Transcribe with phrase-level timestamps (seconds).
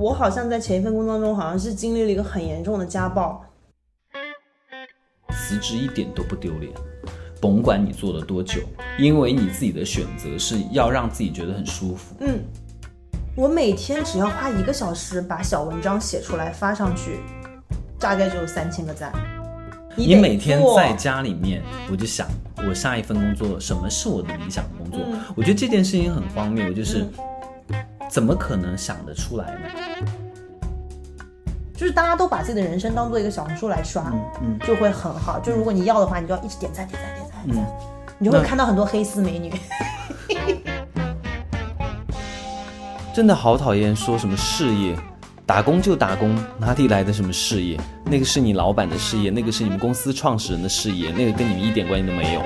[0.00, 3.44] 我好像在前一份工作中，好像是经历了一个很严重的家暴。
[5.30, 6.72] 辞职一点都不丢脸，
[7.38, 8.62] 甭管你做了多久，
[8.98, 12.16] 因为你自己的选择是要让自己觉得很舒服。
[12.20, 12.38] 嗯，
[13.36, 17.20] 我每天只要花一个小时把小文章写出来发上去，
[17.98, 19.12] 大概就有三千个赞。
[19.94, 22.26] 你每天在家里面，我就想，
[22.66, 25.06] 我下一份工作什么是我的理想工作？
[25.36, 27.06] 我觉得这件事情很荒谬，就是
[28.10, 29.60] 怎么可能想得出来呢？
[31.74, 35.38] 就是大家都把自己的人生当做一个小红书来刷，嗯，就会很好。
[35.38, 37.64] 就如果你要的话，你就要一直点赞、点赞、点赞、点赞，
[38.18, 39.54] 你就会看到很多黑丝美女。
[43.14, 44.96] 真的好讨厌说什么事业，
[45.46, 47.80] 打工就打工，哪里来的什么事业？
[48.04, 52.42] 那个是你老板的事业，那个是你们公司创始人的事业，那个跟你们一点关系都没有。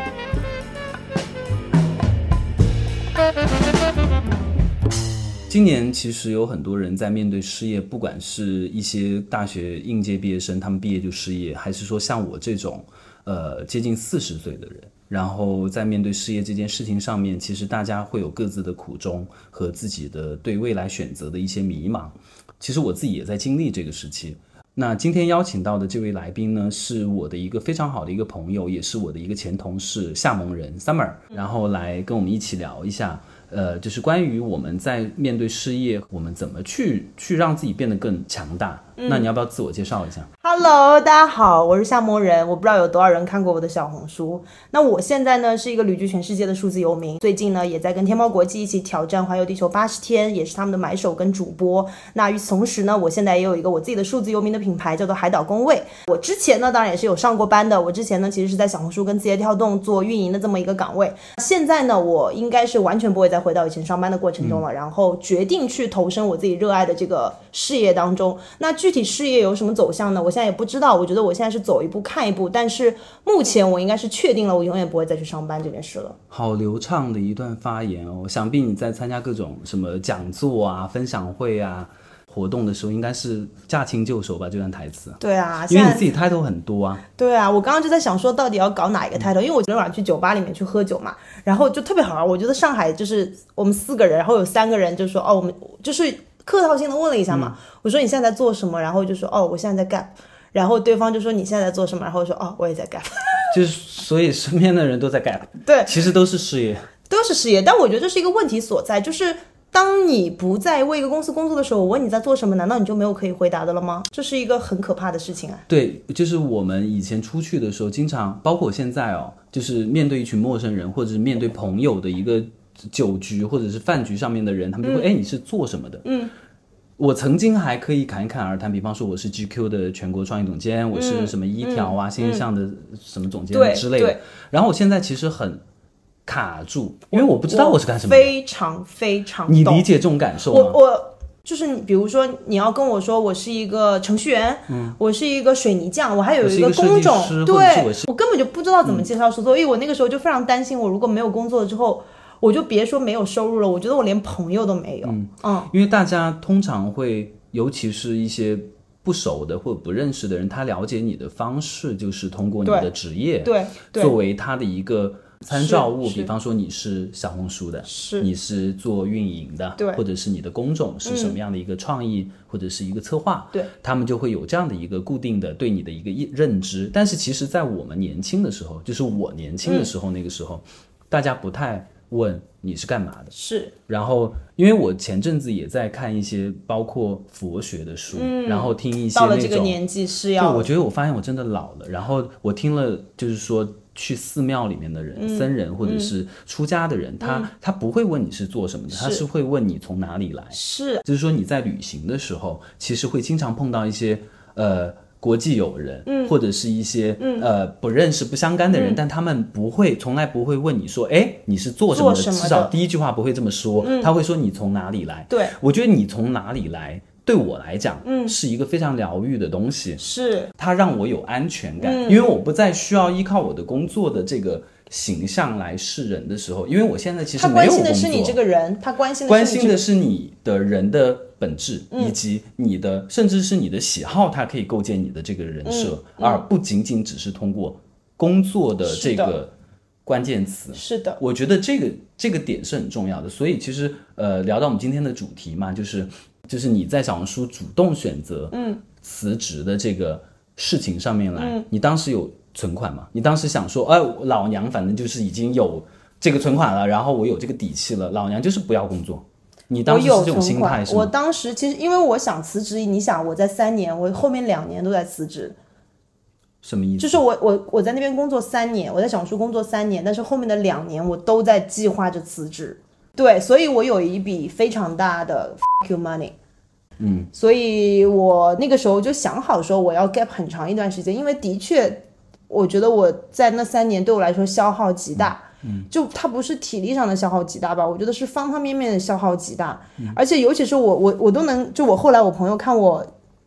[5.55, 12.85] 今年其实有很多人在面对失业，不管是一些大学应届毕业生，他们毕业就失业，还是说像我这种，
[13.23, 22.09] 呃，接近四十岁的人，然后在面对失业这件事情上面，其实大家会有各自的苦衷和自己的对未来选择的一些迷茫。
[22.59, 24.37] 其实我自己也在经历这个时期。
[24.77, 33.23] 那今天邀请到的这位来宾呢，是我的一个非常好的一个朋友，也是我的一个前同事夏萌人 Summer，然后来跟我们一起聊一下。
[33.55, 38.83] 呃，就是关于我们在面对失业，我们怎么去去让自己变得更强大。
[38.97, 42.47] 那你要不要自我介绍一下？Hello，大家好，我是夏魔人。
[42.49, 44.41] 我不知道有多少人看过我的小红书。
[44.71, 51.85] 那我现在呢是一个旅居全世界的数字游民，最近呢也在跟天猫国际一起挑战环游地球八十天，也是他们的买手跟主播。
[52.13, 55.83] 那与此同时呢，我现在也有一个我自己的数字游民的品牌，叫做海岛工位。
[56.07, 61.13] 我之前呢当然也是有上过班的，我之前呢其实是在小红书跟字节跳动做运营的这么一个岗位。
[61.39, 68.39] 现在呢我应该是完全不会再回到以前上班的过程中了，然后决定去投身我自己热爱的这个事业当中。
[68.59, 70.23] 那具体事业有什么走向呢？
[70.23, 70.95] 我现在也不知道。
[70.95, 76.15] 我觉得我现在是走一步看一步，但是目前我应该是确定了，我永远不会再去上班这件事了。
[76.29, 78.29] 好流畅的一段发言哦！
[78.29, 81.89] 想必你在参加各种什么讲座啊、分享会啊、
[82.31, 84.51] 活动的时候，应该是驾轻就熟吧？
[84.51, 85.11] 这段台词。
[85.19, 87.01] 对啊，因为你自己 title 很多啊。
[87.17, 89.41] 对啊，我刚刚就在想说，到底要搞哪一个 title？
[89.41, 92.29] 因为我昨天晚上去酒吧里面去喝酒嘛，然后就特别好玩。
[92.29, 96.15] 我觉得上海就是我们四个人，然后有三个人就说哦，我们就是。
[96.45, 98.81] 客套性的问了一下嘛，我说你现在在做什么？
[98.81, 100.07] 然后就说哦，我现在在 gap。
[100.53, 102.05] 然后对方就说你现在在做什么？
[102.05, 103.03] 然后说哦，我也在 gap。
[103.57, 105.41] 就是所以身边的人都在 gap。
[105.67, 106.77] 对，其实都是事业，
[107.09, 107.61] 都是事业。
[107.61, 109.35] 但我觉得这是一个问题所在，就是
[109.73, 114.05] 当你不再为一个公司工作的时候，我问你在做什么，难道你就没有可以回答的了吗？
[114.13, 115.59] 这是一个很可怕的事情啊。
[115.67, 122.41] 对，就是我们以前出去的时候，经常包括现在哦，就是面对一群陌生人，或者是面对朋友的一个
[122.91, 126.01] 酒局或者是饭局上面的人，他们就会哎，你是做什么的？
[126.05, 126.29] 嗯。
[126.97, 132.71] 我曾经还可以侃侃而谈，比方说我是 GQ 的全国创意总监，我是什么一条啊、新日向的
[133.03, 134.17] 什么总监之类的。
[134.49, 135.61] 然后我现在其实很
[136.25, 138.11] 卡住，因为我不知道我是干什么。
[138.11, 140.71] 非常非常，你理解这种感受吗？
[140.73, 152.05] 我我就是比如说你要跟我说我是一个程序员，嗯，我是一个水泥匠，我还有一个工种，对，我根本就不知道怎么介绍所以我那个时候就非常担心，我如果没有工作之后。
[152.45, 155.09] 我就别说没有收入了，我觉得我连朋友都没有。
[155.09, 158.59] 嗯，嗯因为大家通常会，尤其是一些
[159.03, 166.07] 不熟的或者不认识的人，他了解你的方式就是通过你的职业，对，作为他的一个参照物。
[166.11, 176.91] 比方说你是小红书的，是你是做运营的，对，或者是你的工种是什么样的一个创意或者是一个策划，对，他们就会有这样的一个固定的对你的一个认认知。
[176.93, 180.63] 但是其实，在我们年轻的时候，就是我年轻的时候，那个时候，
[181.09, 181.89] 大家不太。
[182.15, 183.27] 问你是干嘛的？
[183.31, 191.89] 是，然后因为我前阵子也在看一些包括佛学的书，然后听一些到了这个年纪是要，我觉得我发现我真的老了。
[191.89, 200.45] 然后我听了，就是说去寺庙里面的人，僧人或者是出家的人，他他不会问你是做什么的，他是会问你从哪里来。
[200.51, 204.19] 是，就是说你在旅行的时候，其实会经常碰到一些
[204.55, 205.04] 呃。
[205.25, 212.21] 国际友人，嗯，或者是一些呃不认识、不相干的人，但他们不会，从来不会问你说，哎，你是做什么的？
[212.21, 215.25] 至少第一句话不会这么说，他会说你从哪里来？
[215.27, 220.47] 对，我觉得你从哪里来，对我来讲，嗯，是一个非常疗愈的东西，是。
[220.59, 224.63] 它让我有安全感，因为我不再需要依靠我的工作的这个。
[224.91, 227.85] 形象来示人的时候，因为我现在其实没有工作。
[227.85, 237.81] 他关心的是你这个人，他关心关心的是你的人的本质，以及你的甚至是你的喜好，他可以构建你的这个人设，而不仅仅只是通过
[238.17, 239.53] 工作的这个
[240.05, 240.73] 关键词。
[240.75, 243.29] 是的，我觉得这个这个点是很重要的。
[243.29, 246.07] 所以其实呃，聊到我们今天的主题嘛，就是
[246.47, 250.23] 就是你在小红书主动选择嗯辞职的这个
[250.57, 253.09] 事情上面来，你当时有存款嘛？
[253.13, 255.83] 你当时想说，哎，老娘反正就是已经有
[256.19, 259.23] 这个存款了，然后我有这个底气了，老娘就是不要工作。
[259.69, 265.55] 你当时是这种心态是我当时其实因为我想辞职，你想我在三年，我后面两年都在辞职。
[266.61, 267.03] 什么意思？
[267.03, 272.81] 就是我我我在那边工作三年，我在小红书工作三年，但是后面的两年我都在计划着辞职。
[273.17, 276.31] 对，所以我有一笔非常大的 fuck you money。
[276.99, 282.05] 嗯，所以我那个时候就想好说我要 gap 很长一段时间，因为的确，
[282.49, 285.41] 我觉得我在那三年对我来说消耗极大。
[285.63, 287.87] 嗯，就它不是体力上的消耗极大吧？
[287.87, 289.81] 我觉得是方方面面的消耗极大。
[290.15, 293.07] 而且尤其是我我我都能就我后来我朋友看我。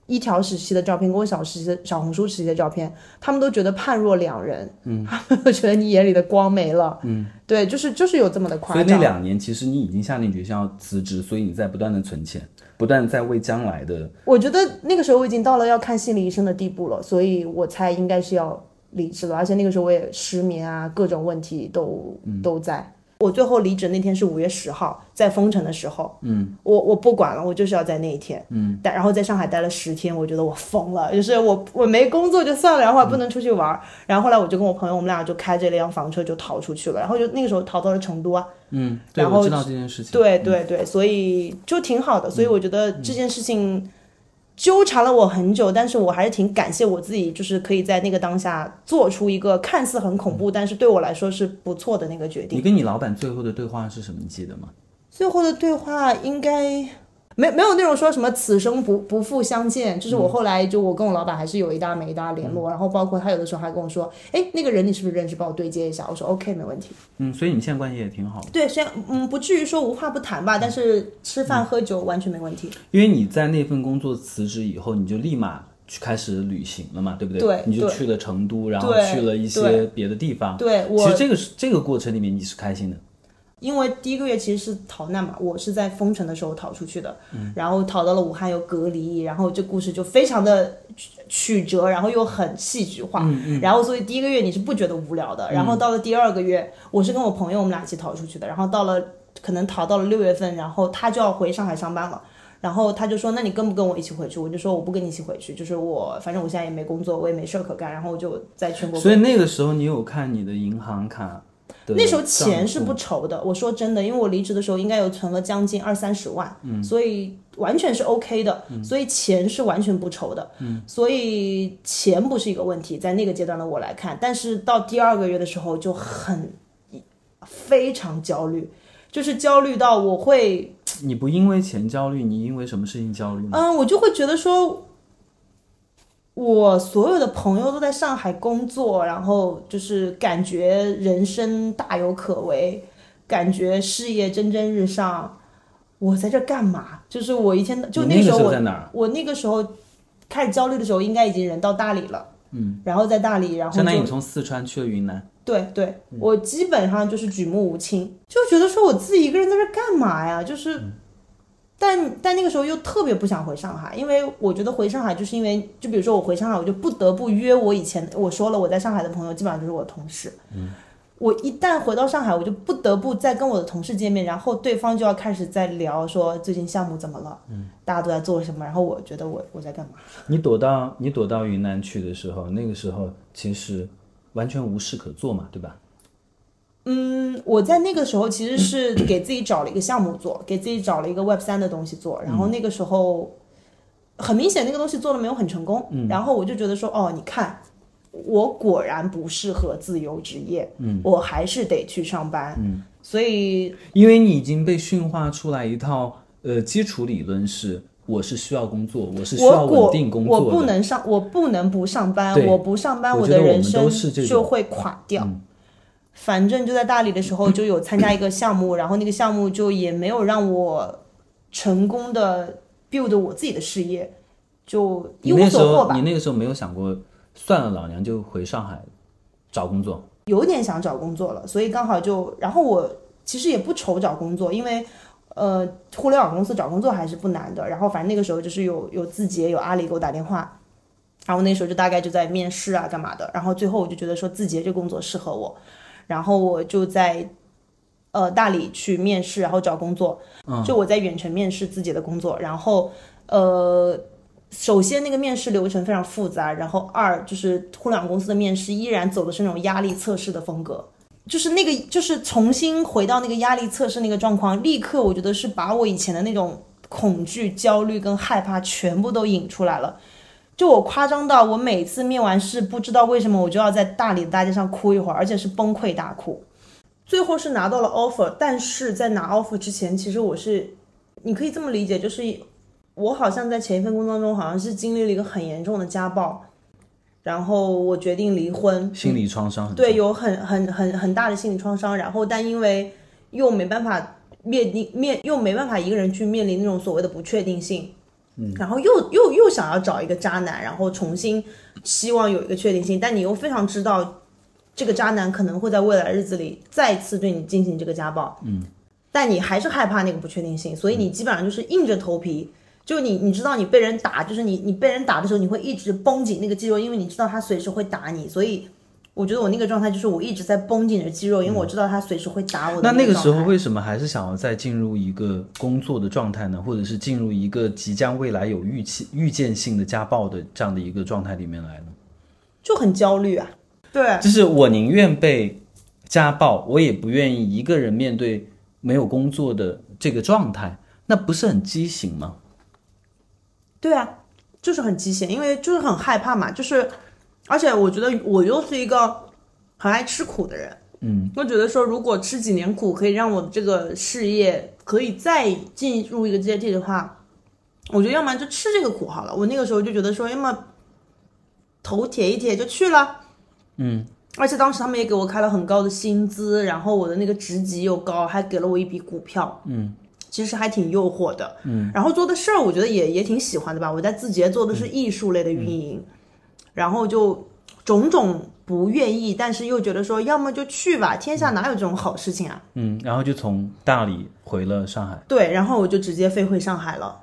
[0.09, 2.89] 一条时期的照片跟我小时期的小红书时期的照片，
[3.19, 8.81] 他们都觉得判若两人，嗯，他们都觉得你眼里的光没了，嗯，对，就是就是有这么的夸张。
[8.85, 12.41] 所以那两年其实你已经下定决心要辞职，所以你在不断的存钱，
[12.77, 14.09] 不断在为将来的。
[14.23, 22.94] 我觉得那个时候我已经到了要看心理医生的地步了，所以我猜应该是要离职了，而且那个时候我也失眠啊，各种问题都都在。
[23.19, 43.89] 我最后离职那天是五月十号，在封城的时候，嗯，我我不管了，我就是要在那一天，嗯，但然后在上海待了十天，我觉得我疯了，就是我我没工作就算了，然后还不能出去玩，然后后来我就跟我朋友，我们俩就开着辆房车就逃出去了，然后就那个时候逃到了成都啊，嗯，然后知道这件事情，对对对，所以就挺好的，所以我觉得这件事情。
[44.57, 52.57] 纠缠了我很久，但是我还是挺感谢我自己，就是可以在那个当下做出一个看似很恐怖，但是对我来说是不错的那个决定。
[52.57, 54.19] 你跟你老板最后的对话是什么？
[54.19, 54.68] 你记得吗？
[55.09, 56.86] 最后的对话应该。
[57.39, 65.36] 没没有那种说什么此生不不复相见，就是我后来就我跟我老板还是有一搭没一搭联络，然后包括他有的时候还跟我说，哎，那个人你是不是认识？
[65.36, 66.07] 帮我对接一下。
[66.10, 66.89] 我说 OK，没问题。
[67.19, 68.42] 嗯，所以你们现在关系也挺好。
[68.51, 72.72] 对，虽然嗯不至于说无话不谈吧，但是吃饭喝酒完全没问题。
[72.89, 77.39] 因为你在那份工作辞职以后，你就立马去开始旅行了嘛，对不对？
[77.39, 80.57] 对，你就去了成都，然后去了一些别的地方。
[80.57, 82.98] 对，其实这个是这个过程里面你是开心的。
[83.59, 87.18] 因为第一个月其实是逃难嘛，我是在封城的时候逃出去的，
[87.56, 90.77] 然后逃到了武汉又隔离，然后这故事就非常的
[91.27, 93.27] 曲折，然后又很戏剧化，
[93.59, 99.04] 然后所以第一个月你是不觉得无聊的，然后到了第二个月，我是跟我朋友我们俩一起逃出去的，然后到了
[99.42, 102.21] 可能逃到了六月份，然后他就要回上海上班了，
[102.62, 104.39] 然后他就说那你跟不跟我一起回去？
[104.39, 109.00] 我就说我不跟你一起回去，就是我反正我现在也没工作，我也没事儿可干，然后我就在全国。
[109.00, 111.42] 所以那个时候你有看你的银行卡？
[111.87, 126.53] 那时候钱是不愁的，我说真的，因为我离职的时候应该有存了将近二三十万，嗯，所以完全是 OK 的，所以钱是完全不愁的，嗯，所以钱不是一个问题，在那个阶段的我来看，但是到第二个月的时候就很
[127.45, 128.69] 非常焦虑，
[129.11, 133.47] 就是焦虑到我会，你不因为钱焦虑，你因为什么事情焦虑？
[133.51, 134.83] 嗯，我就会觉得说。
[136.38, 142.84] 我所有的朋友都在上海工作，然后就是感觉人生大有可为，
[143.28, 145.36] 感觉事业蒸蒸日上。
[145.98, 147.00] 我在这干嘛？
[147.10, 148.54] 就是我一天就那时候我
[148.94, 149.66] 我那个时候
[150.30, 152.24] 开始焦虑的时候，应该已经人到大理了。
[152.51, 155.28] 嗯，然后在大理，然后相当于你从四川去了云南。
[155.44, 160.44] 对对，我基本上就是举目无亲，就觉得说我自己一个人在这干嘛呀？
[160.44, 160.80] 就是。
[161.79, 170.34] 但但那个时候又特别不想回上海，因为我觉得回上海就是因为，就比如说我回上海，我就不得不约我以前我说了我在上海的朋友，基本上就是我的同事。
[170.55, 170.72] 嗯，
[171.19, 179.91] 我一旦回到上海，我就不得不再跟我的同事见面，然后对方就要开始在聊说最近项目怎么了，嗯，大家都在做什么，然后我觉得我我在干嘛？
[180.25, 183.88] 你躲到你躲到云南去的时候，那个时候其实
[184.34, 185.75] 完全无事可做嘛，对吧？
[186.89, 193.36] 嗯，我在那个时候其实是给自己找了一个项目做，给自己找了一个 Web 三的东西做，然后那个时候
[194.17, 197.60] 很明显那个东西做的没有很成功，然后我就觉得说，哦，你看，
[198.12, 213.89] 我果然不适合自由职业，嗯，我还是得去上班，嗯，所以因为你已经被驯化出来一套呃基础理论是，我是需要工作，我是需要稳定工作，我不能上，我不能不上班，我不上班，我的人生
[214.25, 215.27] 就会垮掉。
[216.19, 221.00] 反正就在大理的时候就有参加一个项目，然后那个项目就也没有让我
[221.51, 222.57] 成功的
[222.91, 224.12] build 我自己的事业，
[224.65, 225.95] 就一无所获吧。
[225.95, 226.97] 你那个时候没有想过，
[227.36, 228.81] 算了，老娘就回上海
[229.51, 230.03] 找工作。
[230.25, 232.91] 有点想找工作了，所以刚好就，然后我
[233.24, 234.86] 其实也不愁找工作，因为
[235.36, 237.69] 呃，互联网公司找工作还是不难的。
[237.69, 240.59] 然后反正那个时候就是有有字节有阿里给我打电话，
[241.25, 245.55] 然后那时候就大概就在面试啊干嘛的，然后最后我就觉得说字节这工作适合我。
[246.07, 247.29] 然后我就在
[248.11, 250.19] 呃大理去面试，然后找工作，
[250.65, 252.91] 就我在远程面试自己的工作，然后
[253.27, 253.99] 呃。
[254.49, 260.87] 首先，那个面试流程非常复杂，然后二就是互联网公司的面试依然走的是那种压力测试的风格，
[261.27, 269.99] 就是那个就是重新回到那个压力测试那个状况，立刻我觉得是把我以前的那种恐惧、焦虑跟害怕全部都引出来了。
[270.57, 276.43] 就我夸张到我每次面完试，不知道为什么我就要在大理的大街上哭一会儿，而且是崩溃大哭。
[277.05, 280.71] 最后是拿到了 offer，但是在拿 offer 之前，其实我是，
[281.23, 282.21] 你可以这么理解，就是。
[282.97, 286.43] 我好像在前一份工作中，好像是经历了一个很严重的家暴，
[287.21, 291.95] 然后我决定离婚，心理创伤对，有很很很很大的心理创伤。
[291.95, 292.91] 然后，但因为
[293.29, 297.87] 又没办法面临面，又没办法一个人去面临那种所谓的不确定性，
[298.38, 301.44] 嗯，然后又又又想要找一个渣男，然后重新
[301.84, 304.22] 希望有一个确定性，但你又非常知道
[304.75, 308.63] 这个渣男可能会在未来日子里再次对你进行这个家暴，嗯，
[309.12, 312.51] 但你还是害怕那个不确定性，所以你基本上就是硬着头皮。
[312.86, 318.29] 就你，你知道你被人打，就是你，你被人打的时候，你会一直绷紧那个肌肉，因为你知道他随时会打你。
[318.29, 318.65] 所以，
[319.17, 322.79] 我觉得我那个状态就是我一直在绷紧着肌肉，因为我知道他随时会打我。
[322.83, 326.62] 那那个时候为什么还是想要再进入一个工作的状态呢？
[326.62, 331.88] 或者是进入一个即将未来有预期、预见性的家暴的这样的一个状态里面来呢？
[332.62, 333.50] 就很焦虑啊。
[333.91, 335.59] 对，就是我宁愿被
[336.07, 338.47] 家暴，我也不愿意一个人面对
[338.81, 342.36] 没有工作的这个状态，那不是很畸形吗？
[343.79, 344.19] 对啊，
[344.62, 346.88] 就是很畸形，因为就是很害怕嘛，就是，
[347.48, 349.24] 而且我觉得我又是一个
[349.77, 357.20] 很爱吃苦的人，嗯，我觉得说如果吃几年苦可以让我的这个事业可以再进入一个阶梯的话，
[357.89, 359.36] 我觉得要么就吃这个苦好了。
[359.36, 360.66] 我那个时候就觉得说，要么
[361.82, 363.22] 头铁一铁就去了，
[363.77, 364.06] 嗯，
[364.38, 369.94] 而且当时他们也给我开了很高的薪资，然后我的那个职级又高，还给了我一笔股票，嗯。
[370.30, 373.89] 其实还挺诱惑的，嗯，然后做的事儿我觉得也也挺喜欢的吧。
[373.89, 376.04] 我在字节做的是艺术类的运营，
[376.77, 377.43] 然后就
[377.84, 382.62] 种种不愿意，但是又觉得说要么就去吧，天下哪有这种好事情啊？
[382.75, 387.17] 嗯，然后就从大理回了上海，对，然后我就直接飞回上海了，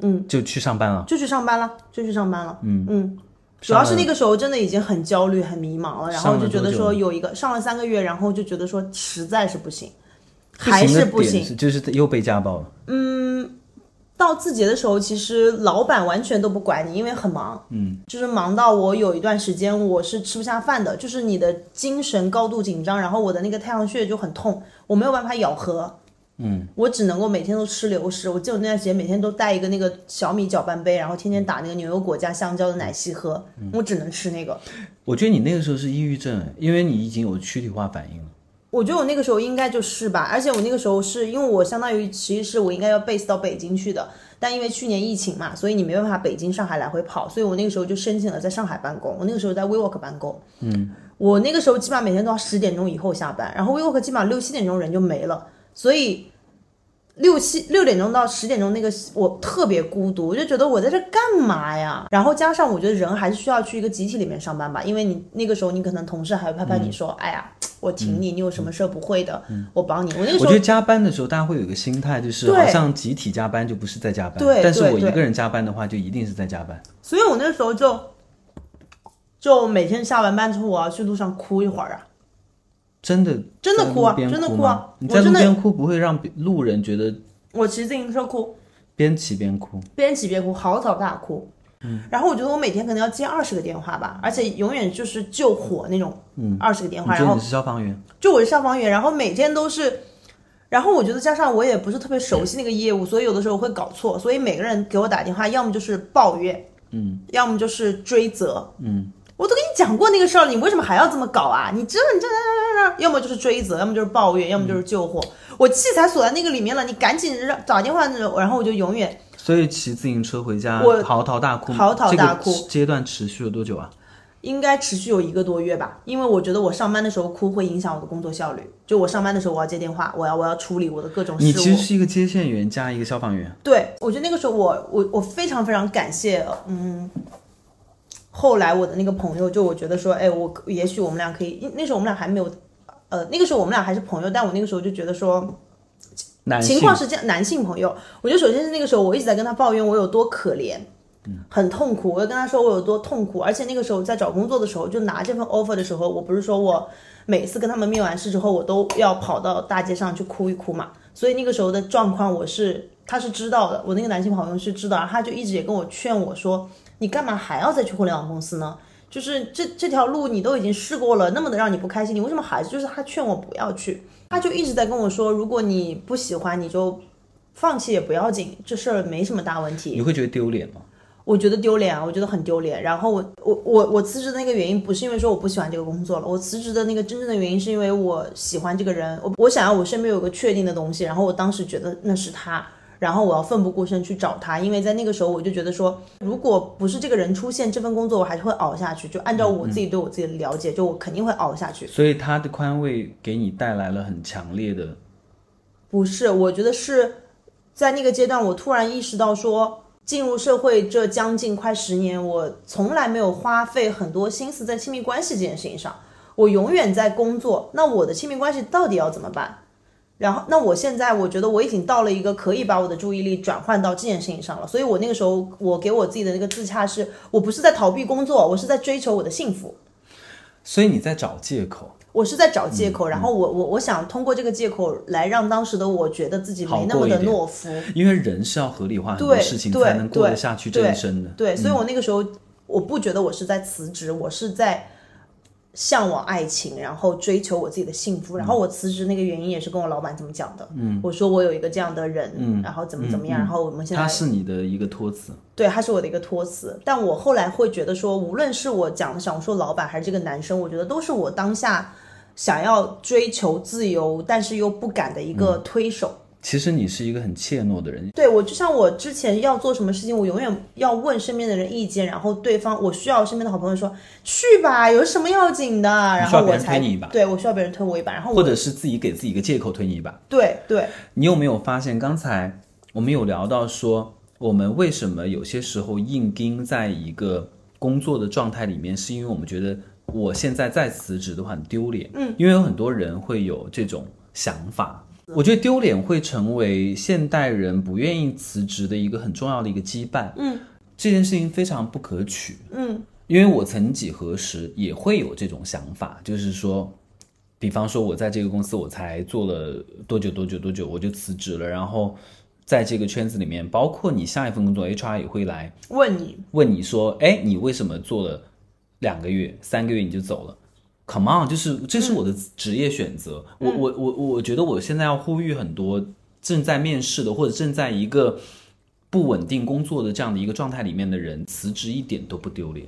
[0.00, 2.86] 嗯，就去上班了，就去上班了，就去上班了，嗯。
[2.88, 3.18] 嗯，
[3.60, 9.90] 主要是那个时候真的已经很焦虑、很迷茫了，然后就觉得说有一个上了三个月，然后就觉得说实在是不行。
[10.56, 12.72] 还是不行，就是又被家暴了。
[12.86, 13.50] 嗯，
[14.16, 17.64] 到字节的时候，其实老板完全都不管你，因为很忙。
[17.70, 25.98] 嗯，就是忙到我有一段时间我是吃不下饭的，就是你的精神高度紧张，然后我的那个太阳穴就很痛，我没有办法咬合。
[26.38, 28.28] 嗯，我只能够每天都吃流食。
[28.28, 33.44] 我记得那段时间每天都带一个那个小米搅拌杯，然后天天打那个牛油果加香蕉的奶昔喝。
[33.72, 34.58] 我只能吃那个。
[35.04, 38.23] 我觉得你那个时候是抑郁症，因为你已经有躯体化反应了。
[38.74, 44.08] 我觉得我那个时候应该就是吧，而且我那个时候是因为我相当于其实是我应该要 base 到北京去的，
[44.40, 49.16] 但因为去年疫情嘛，所以你没办法北京上海来回跑，所以我那个时候就申请了在上海办公。
[49.16, 56.26] 我那个时候在 WeWork 办公，嗯，我那个时候基本上每天都要十点钟以后下班，然后 WeWork 基本上六七点钟人就没了，所以
[57.14, 62.08] 六七六点钟到十点钟那个我特别孤独，我就觉得我在这干嘛呀？
[62.10, 67.52] 然后加上我觉得人还是需要去一个集体里面上班吧，因为你那个时候你可能同事还会拍拍你说，哎呀。
[67.84, 69.42] 我请你，你有什么事儿不会的，
[69.74, 70.10] 我帮你。
[70.14, 74.62] 我那个时候，我觉得加班的时候，大家会有一个心态，就是好像集体加班就不是在加班，对。
[74.62, 76.82] 但是我一个人加班的话，就一定是在加班。
[77.02, 78.00] 所以我那时候就，
[79.38, 82.06] 就每天下完班之后，我要去路上哭一会儿啊。
[83.02, 84.94] 真的，真的哭啊，真的哭啊！
[84.98, 87.14] 你在路边哭不会让路人觉得？
[87.52, 88.56] 我骑自行车哭，
[88.96, 91.46] 边骑边哭，边骑边哭，嚎啕大哭。
[92.10, 97.14] 然后我觉得我每天可能要接二十个电话吧，而且永远就是救火那种，嗯，二十个电话。
[97.14, 98.00] 然后你是消防员？
[98.20, 100.00] 就我是消防员，然后每天都是，
[100.68, 111.70] 然后我觉得加上我也不是特别熟悉那个业务，所以有的时候会搞错，所以每个人给我打电话，要么就是抱怨，嗯，要么就是追责，嗯，我都跟你讲过那个事儿了，你为什么还要这么搞啊？
[111.74, 115.20] 你知道你这这这这，要么就是追责，要么就是抱怨，要么就是救火。
[115.58, 119.20] 我器材锁在那个里面了，你赶紧让打电话，然后我就永远。
[119.44, 122.50] 所以骑自行车回家，嚎啕大哭，嚎啕大哭。
[122.66, 123.90] 阶段持续了多久啊？
[124.40, 128.62] 应该持续有一个多月吧，因为我觉得我上班的时候哭会影响我的工作效率。
[128.86, 131.46] 就我上班的时候，我要接电话，我要我要处理我的各种事务。
[131.46, 133.54] 你其实是一个接线员加一个消防员。
[133.62, 137.10] 对，我觉得那个时候我我我非常非常感谢，嗯，
[138.30, 142.50] 后来我的那个朋友，就我觉得说，哎，我也许我们俩可以，那时候我们俩还没有，
[143.10, 145.60] 呃，那个时候我们俩还是朋友，但我那个时候就觉得说。
[146.60, 150.76] 情况是这样，男性朋友，我觉得首先是那个时候，我一直在跟他抱怨我有多可怜，
[151.48, 152.10] 很痛苦。
[152.10, 156.88] 我就跟他说我有多痛苦，而且那个时候在找工作的时候，就拿这份 offer 的时候，我不是说我
[157.26, 160.90] 每次跟他们面完试之后，我都要跑到大街上去哭一哭嘛。
[161.14, 168.76] 所以那个时候的状况，我是他是知道的，我那个男性朋友是知道，他就一直也跟我劝我说，你干嘛还要再去互联网公司呢？
[169.14, 176.98] 就是这这条路你都已经试过了，那么的让你不开心，你为什么还就是他劝我不要去，他就一直在跟我说，如果你不喜欢，你就
[177.54, 179.90] 放弃也不要紧，这事儿没什么大问题。
[179.90, 180.80] 你会觉得丢脸吗？
[181.24, 182.82] 我觉得丢脸啊，我觉得很丢脸。
[182.82, 192.66] 然后我我我我辞职的那个原因不是因为说我不喜欢这个工作了，我辞职的那个真正的原因是因为我喜欢这个人，我我想要我身边有个确定的东西，然后我当时觉得那是他，
[193.04, 199.06] 然后我要奋不顾身去找他，因为在那个时候我就觉得说，如果不是这个人出现，这份工作我还是会熬下去。
[199.08, 201.86] 就按照我自己对我自己的了解，就我肯定会熬下去。
[201.86, 204.96] 所以他的宽慰给你带来了很强烈的，
[205.90, 207.16] 不是，我觉得是
[207.74, 209.80] 在那个阶段，我突然意识到说。
[210.06, 215.96] 进入社会这将近快十年，我从来没有花费很多心思在亲密关系这件事情上，
[216.34, 217.70] 我永远在工作。
[217.72, 219.60] 那我的亲密关系到底要怎么办？
[220.16, 224.66] 然后，那我现在我觉得我已经到了一个可以把我的注意力转换到这件事情上了。
[224.66, 229.74] 所以我那个时候，我给我自己的那个自洽是，我不是在逃避工作，我是在追求我的幸福。
[230.62, 231.90] 所以你在找借口。
[232.12, 241.30] 我是在找借口，然后我我我想通过这个借口来让当时的我觉得自己没那么的懦夫，因为人是要合理化很多事情才能过得下去这一生的。
[241.30, 242.24] 对，所以我那个时候
[242.68, 244.88] 我不觉得我是在辞职，我是在。
[245.74, 248.36] 向往爱情，然后追求我自己的幸福。
[248.36, 250.66] 然后我辞职那个原因也是跟我老板怎么讲的。
[250.76, 256.80] 嗯，我说我有一个这样的人，嗯，然后怎么怎么样，然后我们现在他是你的一个托词，对，他是我的一个托词。
[256.84, 261.92] 但我后来会觉得说，无论是我讲的想说老板还是这个男生，我觉得都是我当下
[262.36, 266.14] 想要追求自由，但是又不敢的一个推手。
[266.44, 273.90] 其实你是一个很怯懦的人，对我就像我之前要做什么事情，我永远要问身边的人意见，然后对方我需要身边的好朋友说
[274.22, 280.86] 去吧，有什么要紧的，然后我才推你一把，对我需要别人推我一把，然后或者是自己给自己一个借口推你一把，对对。
[281.14, 282.60] 你有没有发现刚才
[282.92, 289.74] 我们有聊到说，我们为什么有些时候硬盯在一个工作的状态里面，是因为我们觉得
[290.08, 295.02] 我现在再辞职的话很丢脸，嗯，因为有很多人会有这种想法。
[295.26, 300.30] 我觉得丢脸会成为现代人不愿意辞职的一个很重要的一个羁绊。
[300.36, 300.58] 嗯，
[300.96, 302.58] 这件事情非常不可取。
[302.72, 306.92] 嗯，因为我曾几何时也会有这种想法，就是说，
[307.58, 312.16] 比方说我在这个公司我才做了多久多久多久我就辞职了，然后
[312.66, 318.42] 在这个圈子里面，包括你下一份工作，HR 也会来问你，问你说，哎，你为什么做了
[318.98, 320.56] 两个月、三个月你就走了
[321.06, 323.44] ？Come on，就是这是我的职业选择。
[323.58, 326.04] 我我我我觉得我现在要呼吁很多
[326.40, 328.40] 正在面试的或者正在一个
[329.10, 332.86] 不稳定工作的这样的一个状态里面的人，辞职一点都不丢脸，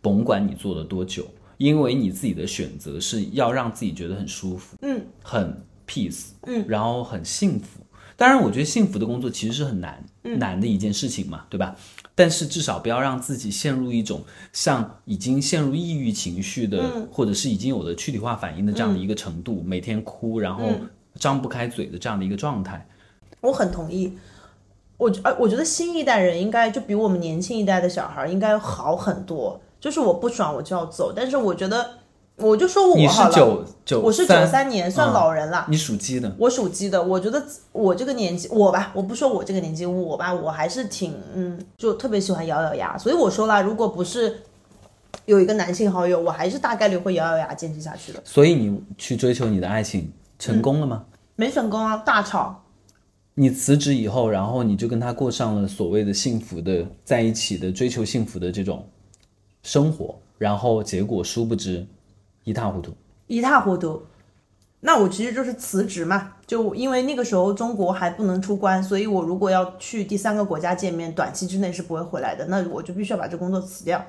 [0.00, 1.26] 甭管你做了多久，
[1.58, 7.80] 因为你自己的选择是要让自己觉得很舒服，嗯，很 peace，嗯，然后很幸福。
[8.16, 11.76] 当然，我觉得幸福的工作其实是很难难的一件事情嘛，对吧？
[12.14, 14.22] 但是至少不要让自己陷入一种
[14.52, 20.68] 像已经陷入抑郁情绪的，或者是已经有的躯体化反应的这样的一个程度，每天哭然后
[21.14, 22.86] 张不开嘴的这样的一个状态。
[23.40, 24.12] 我很同意，
[24.96, 29.60] 我呃，我觉得新一代人应该就比我们年轻一代的小孩应该好很多。
[29.80, 32.01] 就是我不爽我就要走，但是我觉得。
[32.42, 35.64] 我就说我是九九，我是九三年，算老人了。
[35.68, 37.00] 你属鸡的，我属鸡的。
[37.00, 42.98] 我觉得我这个年纪，我吧，我不说我这个年纪，我吧，我还是挺嗯，就特别喜欢咬咬牙。
[42.98, 44.42] 所以我说了，如果不是
[45.26, 48.20] 有一个男性好友，我还是大概率会咬咬牙坚持下去的。
[48.24, 51.04] 所以你去追求你的爱情成功了吗？
[51.36, 52.62] 没成功啊，大吵。
[53.34, 58.86] 你辞职以后，然后你就跟他过上了所谓的幸福的在一起的追求幸福的这种
[59.62, 61.86] 生活，然后结果殊不知。
[62.44, 62.92] 一塌糊涂，
[63.26, 64.02] 一塌糊涂。
[64.84, 72.44] 那我其实就是辞职嘛，就因为那个时候中国还不能出关，所以我如果要去第三个国家见面，短期之内是不会回来的。
[72.46, 74.04] 那我就必须要把这工作辞掉。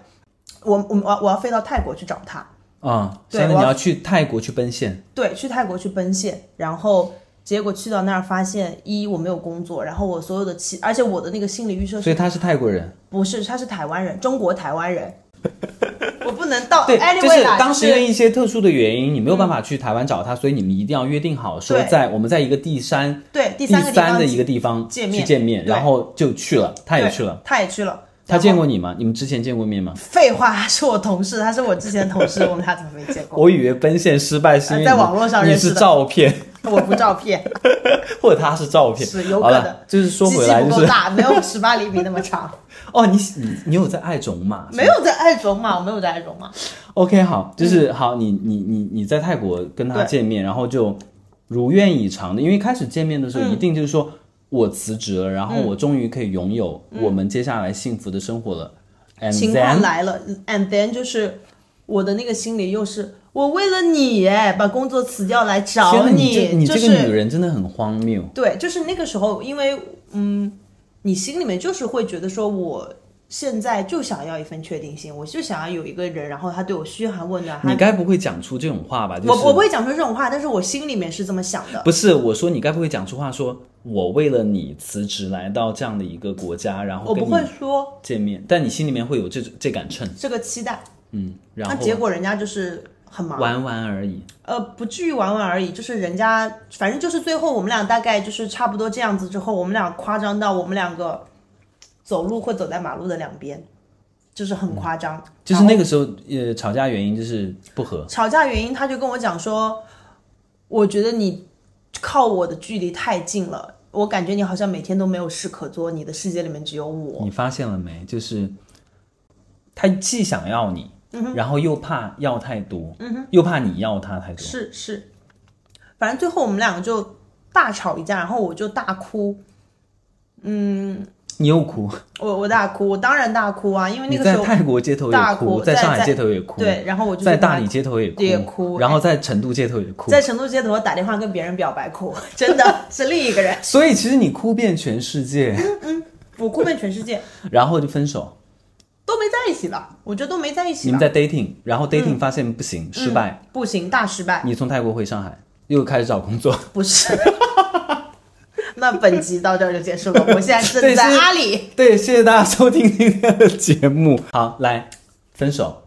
[0.63, 2.43] 我我我我要飞到泰国去找他
[2.79, 6.41] 啊，对，你要去泰国去奔现，对，去泰国去奔现。
[6.57, 15.13] 然后结果去到那儿发现，一我没有工作，然后我所有的期，而且我的那个心理预设，所以他是泰国人，不是，他是台湾人，中国台湾人。
[16.25, 28.95] 我不能到对，就是当时因为一些特殊的原因，你没有办法去台湾找他，所以你们一定要约定好，说在我们在一个第三对第三的一个地方见面见面，然后就去了，他也去了，他也去了，他见过你吗？
[28.97, 29.93] 你们之前见过面吗？
[29.95, 33.43] 废话，他是我同事，他是我之前的同事， 我们俩怎么没见过？
[33.43, 37.43] 我以为奔现失败是因为在网络上认识照片， 我不照片，
[38.21, 39.75] 或者他是照片，是有可能。
[39.87, 42.49] 就是说回来就是大，没有十八厘米那么长。
[42.93, 44.67] 哦，你你你有在爱种马？
[44.71, 46.51] 没有在爱种马，我没有在爱种马。
[46.93, 50.95] OK，好，就是、好，你你你你在泰国跟他见面，然后就
[51.47, 54.11] 如愿以偿的，因为开始见面的时嗯候，一定就是说、
[54.49, 58.71] 我辞职了，然后我终于可以拥有我们接下来幸福的生活了。
[59.19, 61.39] And 情况 then 来了，and then 就是
[61.85, 68.21] 我的那个心里又是我为了你哎，把工作辞掉来找你这你就是这个女人真的很荒谬。
[68.35, 69.79] 对，就是那个时候，因为
[70.11, 70.51] 嗯，
[71.03, 72.91] 你心里面就是会觉得说，我
[73.29, 79.19] 现在就想要一份确定性，我就想要有一个人，然后他对我嘘寒问暖，你该不会讲出这种话吧？
[79.19, 81.81] 就是、我我不会讲出这种话，但是我心里面是这么想的。
[81.83, 92.83] 不是我说你该不会讲出话说，我为了你辞职来到这样的一个国家，然后我不会说见面，但你心里面会有这这杆秤，这个期待，嗯，然那后结果人家就是
[93.15, 94.19] 很忙，玩玩而已。
[94.41, 101.23] 呃，不至于玩玩而已，就是人家反正就是最后我们俩大概就是差不多这样子之后，我们俩夸张到我们两个
[102.03, 103.63] 走路会走在马路的两边，
[104.33, 105.23] 就是很夸张。
[105.45, 108.03] 就是那个时候，呃，吵架原因就是不和。
[108.07, 109.83] 吵架原因，他就跟我讲说，
[110.67, 111.47] 我觉得你
[112.01, 117.23] 靠我的距离太近了，我感觉你好像每天都没有事可做，你的世界里面只有我。
[117.23, 118.03] 你发现了没？
[118.05, 118.49] 就是
[119.75, 124.37] 他既想要你，嗯然后又怕要太多，嗯又怕你要他太多。
[124.37, 125.09] 是是，
[125.97, 127.15] 反正最后我们两个就
[127.53, 129.37] 大吵一架，然后我就大哭，
[130.41, 131.05] 嗯。
[131.37, 138.77] 你又哭，我我大哭，我当然大哭啊，因为那个时候在泰国街头也大哭在上海街头也哭，对，然后我就在大理街头也哭，也哭。
[138.77, 140.11] 然后在成都街头也哭。
[140.11, 146.03] 在成都街头打电话跟别人表白哭， 真的是另一个人，所以其实你哭遍全世界，嗯嗯
[146.37, 148.37] 我哭遍全世界， 然后就分手。
[149.05, 155.37] 都没在一起了，我觉得都没在一起，你们在 dating，然后 dating 发现不行，失败，不行，大失败，你从泰国回上海，
[155.67, 156.57] 又开始找工作。
[156.71, 157.17] 不是。
[158.75, 164.19] 那本集到这儿就结束了， 我现在正在阿里，对，谢谢大家收听今天的节目。
[164.31, 164.89] 好，来
[165.33, 165.83] 分手，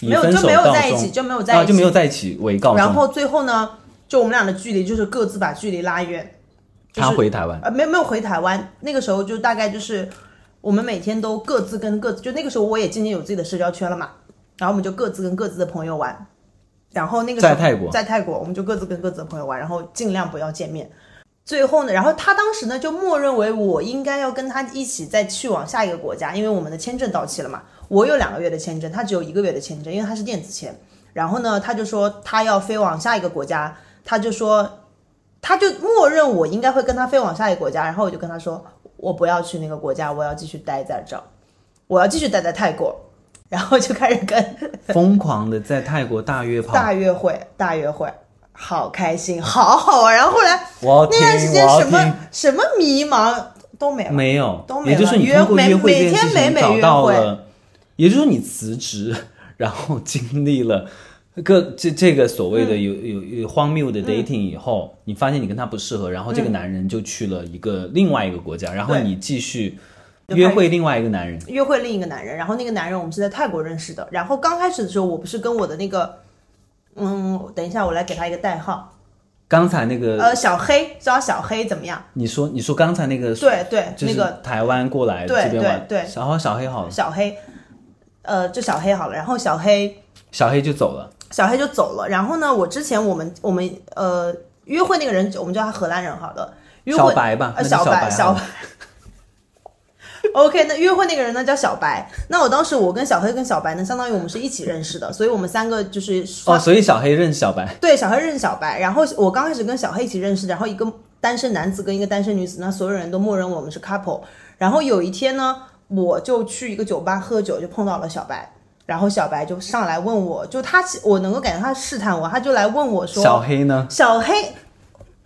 [0.00, 2.78] 没有就没有在一起，就没有在啊，一起，就没有在一起为告终。
[2.78, 3.70] 然后最后呢，
[4.08, 6.38] 就我们俩的距离就是各自把距离拉远。
[6.92, 10.08] 就是他回台湾，呃，没有没有回台湾，那个时候就大概就是
[10.62, 14.12] 我们每天都各自跟各自，就那个时候我也渐渐有自己的社交圈了嘛，
[14.56, 16.26] 然后我们就各自跟各自的朋友玩，
[16.92, 20.90] 然后那个时候在泰国在泰国我们就各自跟各自的朋友玩，然后尽量不要见面。
[21.44, 27.62] 最后呢，然后他当时呢就默认为我应该要跟他一起再去往下一个国家，因为我们的签证到期了嘛。
[27.88, 30.72] 我有两个月的签证，他只有一个月的签证，因为他是电子签。
[31.12, 34.78] 然后呢，他就说他要飞往下一个国家，他就说
[35.42, 38.64] 他就默认我应该会跟他飞往下一个国家，然后我就跟他说，
[39.02, 41.22] 我不要去那个国家，我要继续待在这儿，
[41.88, 42.94] 我要继续待在泰国，
[43.50, 46.72] 然后就开始跟 疯狂的在泰国大约跑。
[46.72, 48.08] 大约会，大约会，
[48.52, 50.14] 好开心，好好玩。
[50.14, 52.16] 然后后来那段时间什么。
[52.30, 53.44] 什么迷茫
[53.76, 57.44] 都没了，没有，都没也就是你约每通过约会这每天每每约会了，
[57.96, 59.16] 也就是说你辞职，
[59.58, 60.86] 然后经历了
[61.40, 62.82] 个这这个所谓的嗯。
[62.82, 69.78] 有、有有荒谬的 dating 以后，你发现你跟他不适合，然后这个男人就去了一个另外一个国家，然后你继续
[70.28, 74.06] 约会另外一个男人，约会另一个男人，然后那个男人我们是在泰国认识的。
[74.10, 76.18] 然后刚开始的时候，我不是跟我的那个，
[76.96, 78.92] 嗯，等一下我来给他一个代号，
[79.48, 82.02] 刚才那个、呃，小黑，叫他小黑怎么样？
[82.14, 86.08] 你说你说刚才那个对对，就是那个台湾过来对这边玩，对对。
[86.16, 87.36] 然后小黑好了，小黑，
[88.22, 89.14] 呃，就小黑好了。
[89.14, 92.08] 然后小黑，小黑就走了，小黑就走了。
[92.08, 94.32] 然后呢，我之前我们我们呃
[94.66, 96.54] 约会那个人，我们叫他荷兰人好了。
[96.84, 98.40] 约会小白吧，呃，小小白，小白。
[100.34, 102.08] OK，那约会那个人呢叫小白。
[102.28, 110.90] 那我当时我跟小黑跟小白呢，相当于我们是一起认识的，所以我们三个就是哦，所以小黑认识小白，对，小黑认识小白，然后我刚开始跟小黑一起认识，然后一个
[111.20, 114.22] 单身男子跟一个单身女子，那所有人都默认我们是 couple。
[114.58, 115.56] 然后有一天呢，
[115.88, 118.52] 我就去一个酒吧喝酒，就碰到了小白，
[118.92, 124.34] 然后小白就上来问我，就他我能够感觉他试探我，他就来问我说，小黑呢小黑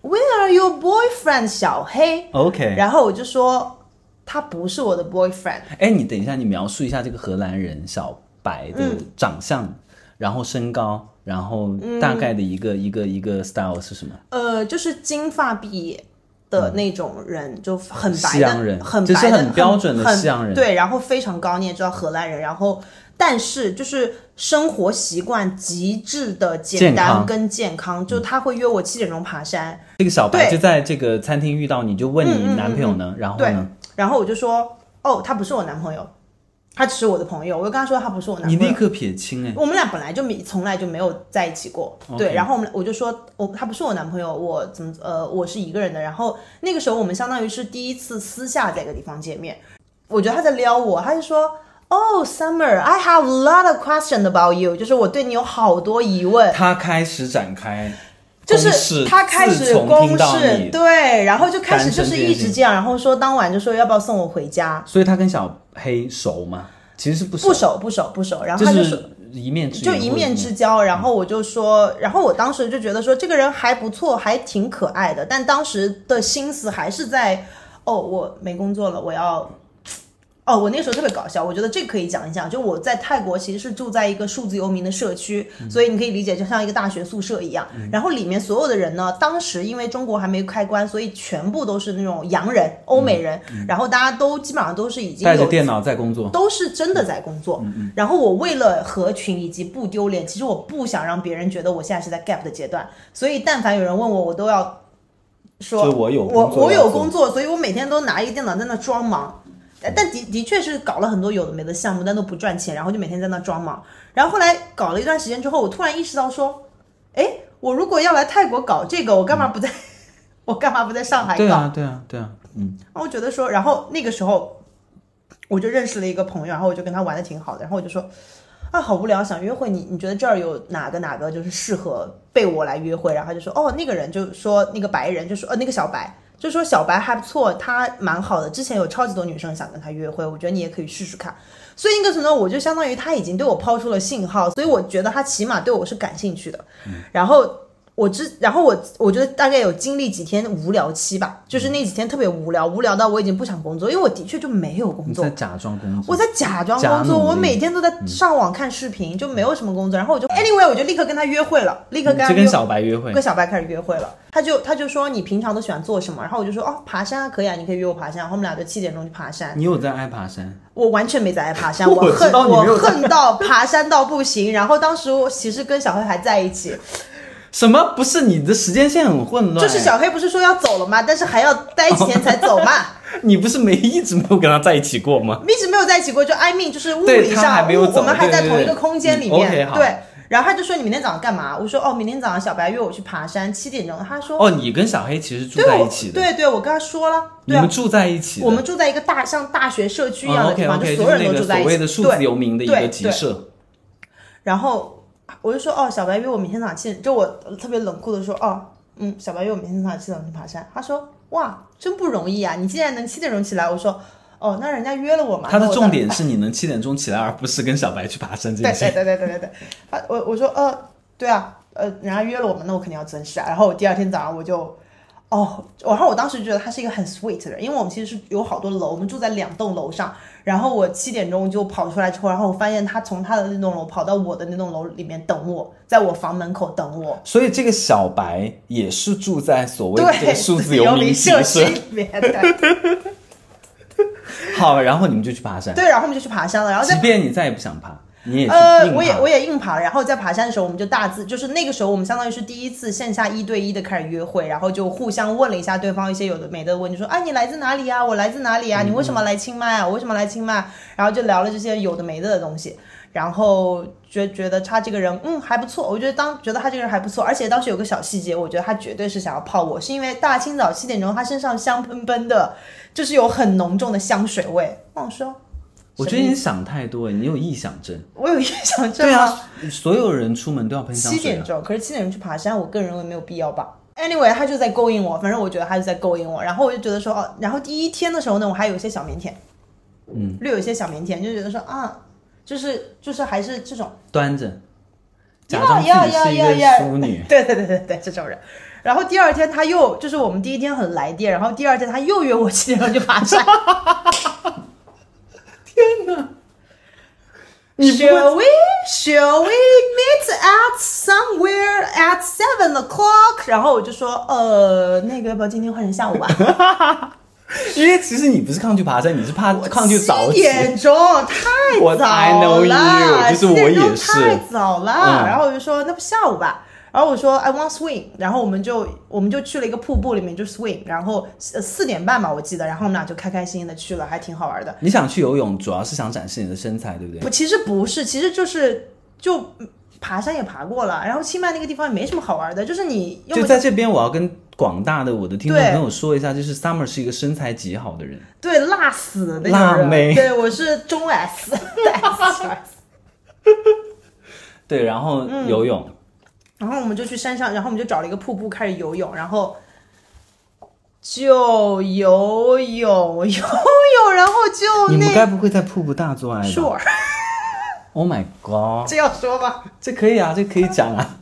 [0.03, 1.49] ，Where are your boyfriend？
[1.49, 3.77] 小黑，？OK，然后我就说
[4.25, 9.69] 他不是我的 boyfriend，哎，你等一下，你描述一下这个荷兰人小白的嗯长相，
[10.17, 14.15] 然后身高，然后大概的一个、一个一个 style 是什么？
[14.29, 16.05] 呃，就是金发碧眼
[16.49, 22.81] 的那种人，就很白的，西洋人很白的，就是很标准的很西洋人对，然后非常高，你也知道荷兰人，然后
[23.17, 33.53] 但是就是生活习惯极致的简单跟健康，就他会约我七点钟爬山，这个小白就在这个餐厅遇到你，就问你男朋友呢，然后对。
[33.53, 33.67] 呢？
[33.95, 36.07] 然后我就说，哦，他不是我男朋友，
[36.75, 38.59] 他只是我的朋友，我就跟他说他不是我男朋友。
[38.59, 41.99] 你立刻撇清哎，我们俩本来就没从来就没有在一起过。
[42.19, 49.57] 对，然后我们我就说我他不是我男朋友，我怎么呃我是一个人的，然后那个时候我们相当于是第一次私下在一个地方见面，
[50.09, 51.51] 我觉得他在撩我，他就说。
[51.89, 57.93] Oh, Summer, I have a lot of questions about you，就是我对你有好多疑问，他开始展开
[58.45, 66.67] 就，是他开始公示，对，然后就开始就是一直这样，然后说当晚就说要不要送我回家，所以他跟小黑熟吗？
[66.97, 77.47] 其实是不熟，不熟不熟不熟，然后就他就说是一面之就一面之交，然后我就说，然后我当时就觉得说这个人还不错，还挺可爱的，但当时的心思还是在，
[77.85, 79.49] 哦，我没工作了，我要。
[80.47, 82.49] 哦，我那个时候特别搞笑，我觉得这个可以讲一讲。
[82.49, 87.67] 就我在泰国其实是住在一个数字游民的社区，所以你可以理解就像一个大学宿舍一样。
[87.91, 97.61] 然后里面所有的人呢，当时因为中国还没开关，所以全部都是那种洋人、欧美人，然后大家都基本上都是已经有带着电脑在工作，都是真的在工作。
[97.97, 104.81] 然后我为了合群以及不丢脸，其实我不想让别人觉得我现在是在 gap 的阶段，所以但凡有人问我，我都要
[105.59, 109.43] 说就我有我有工作，所以我每天都拿一个电脑在那装忙。
[109.87, 113.83] 但但的的确是搞了很多有的没的项目，但都不赚钱，然后就每天在那装忙。
[114.13, 116.67] 然后后来搞了一段时间之后，我突然意识到说，
[117.15, 119.71] 哎，我如果要来泰国搞这个，我干嘛不在？
[120.45, 121.39] 我干嘛不在上海搞？
[121.39, 124.61] 对啊，对啊，对啊，嗯，然后我觉得说，然后那个时候
[125.49, 128.05] 我就认识了一个朋友，然后我就跟他玩的挺好的，然后我就说
[128.71, 133.13] 啊，好无聊，想约会，你你觉得这儿有哪个哪个就是适合被我来约会？
[133.13, 136.17] 然后他就说，哦，那个人就说那个白人就说，呃，那个小白。
[136.39, 138.51] 就说小白还不错，他蛮好的。
[138.51, 141.35] 之前有超级多女生想跟他约会，我觉得你也可以试试看。
[141.75, 146.65] 所以那个时候，我就相当于他已经对我抛出了信号，所以我觉得他起码对我是感兴趣的。
[147.13, 147.51] 然后
[147.97, 155.37] 我之，然后我我觉得大概有经历几天无聊期吧，就是那几天特别无聊，无聊到我已经不想工作，因为我的确就没有工作你在。
[155.37, 159.97] 假装工作，我在假装工作，我每天都在上网看视频，就没有什么工作。
[159.97, 164.15] 然后我就 anyway，我就立刻跟他约会了，立刻跟他就跟小白约会跟，小白开始约会了。
[164.31, 166.21] 他就他就说你平常都喜欢做什么？
[166.21, 168.19] 然后我就说哦，爬山啊，可以啊，你可以约我爬山。
[168.19, 169.55] 然后我们俩就七点钟去爬山。
[169.57, 170.55] 你有在爱爬山？
[170.75, 174.53] 我完全没在爱爬山， 我恨我恨到爬山到不行。
[174.53, 176.77] 然后当时我其实跟小黑还在一起，
[177.57, 177.95] 什么？
[177.97, 181.01] 不是你的时间线很混乱，就是小黑不是说要走了吗？
[181.01, 182.71] 但是还要待几天才走嘛。
[183.23, 185.41] 你不是没一直没有跟他在一起过吗？
[185.49, 189.71] 一直没有在一起过，就 I mean 就是物理上，我们还在同一个空间里嗯面。
[189.73, 189.97] 对，
[190.29, 191.57] 然后他就说你明天早上干嘛？
[191.57, 193.99] 我说哦，明天早上小白约我去爬山，七点钟。
[194.07, 201.63] 他说哦，你跟小黑其实住在一起的，对对，我跟他说了，对啊你们，住在一起的，我们住在一个大像大学社区一样的地方就所有人都住在一起。
[201.63, 203.49] 所谓的数对字游民的一对个集对社，
[204.43, 204.96] 然后
[205.43, 207.27] 我就说哦，小白约我明天早上七点，就我
[207.61, 208.65] 特别冷酷的说哦，
[208.97, 210.69] 嗯，小白约我明天早上七点钟去爬山。
[210.73, 213.69] 他说哇，真不容易啊，你竟然能七点钟起来。
[213.71, 214.01] 我说
[214.39, 215.49] 哦，那人家约了我嘛。
[215.51, 218.95] 他的重点是你能七点钟起来，而不是跟小白去爬山这对件事。
[218.95, 220.79] 对对对对对对，啊，我我说呃，
[221.19, 223.49] 对啊，呃，人家约了我们，那我肯定要遵守啊。
[223.49, 224.77] 然后我第二天早上我就，
[225.29, 230.15] 哦，然后我当时觉得他是一个很 sweet 的人，因为我们其实是有好多楼，我们住在两栋楼上。
[230.47, 237.19] 然后我七点钟就跑出来之后，然后我发现他从他的那栋楼跑到我的那栋楼里面等我，在我房门口等我。
[237.25, 241.65] 所以这个小白也是住在所谓的这对，个数字游民集社区。
[241.65, 242.41] 里面的。
[244.57, 258.83] 好，然后你们就去爬山，对，然后我们就去爬山了，然后在即便你再也不想爬，你也呃，我也我也硬爬了，然后在爬山的时候，我们就大致就是那个时候，我们相当于是第一次线下一对一的开始约会，然后就互相问了一下对方一些有的没的问题，说啊你来自哪里啊、我来自哪里啊？
[258.83, 259.87] 你为什么来清迈啊？
[259.87, 260.65] 我为什么来清迈？
[260.97, 262.77] 然后就聊了这些有的没的的东西，
[263.13, 272.55] 然后觉觉得他这个人嗯还不错，我觉得当觉得他这个人还不错，而且当时有个小细节，我觉得他绝对是想要泡我，是因为大清早七点钟他身上香喷喷的，
[272.93, 274.79] 就是有很浓重的香水味。
[274.95, 275.35] 我说，
[275.97, 277.99] 我觉得你想太多，你有臆想症。
[278.15, 279.41] 我有臆想症吗？
[279.61, 281.23] 对啊，所有人出门都要喷香水、啊。
[281.23, 283.77] 七点钟，可是七点钟去爬山，我个人认为没有必要吧。
[283.97, 289.33] Anyway，他就在勾引我，反正我觉得他就在勾引我，然后我就觉得说，哦，然后第一天的时候呢，我还有一些小腼腆，
[290.15, 292.01] 嗯，略有一些小腼腆，就觉得说啊，
[292.45, 294.53] 就是就是还是这种，端着，
[295.49, 297.25] 假呀装自己是一个淑女。
[297.29, 298.39] 对对对对对，这种人。
[298.83, 303.43] 然后第二天他又就是我们第一天很来电，然后第二天他又约我七点钟去爬山。
[307.79, 308.45] 你不会 Shall we?
[308.89, 313.47] Shall we meet at somewhere at seven o'clock？
[313.47, 316.27] 然后我就说，呃，那个要不要今天换成下午吧？
[317.77, 320.37] 因为其实你不是抗拒爬山，你是怕抗拒早起。
[320.37, 320.93] 七点钟
[321.27, 324.93] 太 我早 I know 了，you，就是我也是太早了。
[324.93, 326.63] 嗯然后我就说，那不下午吧。
[326.97, 334.75] 然然后我说 I want swim，然后我们就我们就去了一个瀑布里面就 swim，然后呃四点半吧我记得，然后我们俩就开开心心的去了，还挺好玩的。
[334.81, 337.21] 你想去游泳，主要是想展示你的身材，对不对？
[337.21, 339.45] 不，其实不是，其实就是就
[340.01, 352.77] 爬山也爬过了，然后清迈那个地方也没什么好玩的，就是你用就在这边，我要跟广大的我的听众朋友说一下，就是 Summer 是一个身材极好的人，对辣死的那种辣妹对我是中 S S S。
[354.67, 355.91] 对，然后嗯游泳，
[356.59, 359.57] 然后我们就去山上，然后我们就找了一个瀑布开始游泳，然后
[361.03, 369.63] 就游泳游泳，然后就你们该不会在瀑布大做爱吧 sure，？Oh my god，这要说吗？
[369.81, 371.19] 这可以啊，这可以讲啊，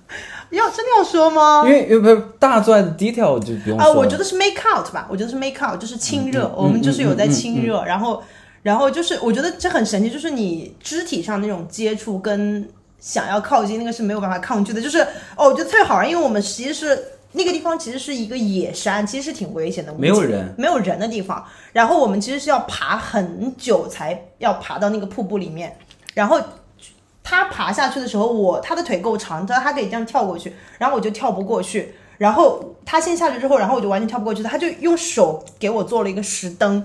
[0.51, 1.73] 要真的要说吗因？
[1.73, 4.01] 为因为不是大做爱的 detail 就不用啊、说了。
[4.01, 8.23] 我觉得是 make out 吧，我觉得是 make out，就是亲热，我们就是有在嗯嗯亲热，然后
[8.63, 12.67] 然后就是我觉得这很神奇，就是你肢体上那种接触跟
[12.99, 15.01] 想要靠近那个是没有办法抗拒的，就是
[15.37, 25.77] 哦，我觉得特别好玩，因为我们其实是那个地方其实是一个野山，其实是挺危险的，没有人没有人的地方，然后我们其实是要爬很久才要爬到那个瀑布里面，
[26.15, 26.41] 然后。
[27.27, 31.95] 他爬下去的时候，我他的腿够长，他他可以这样跳过去，然后我就跳不过去。
[32.19, 36.85] 然后他先下去之后，然后我就完全跳不过去，他就用手给我做了一个石灯，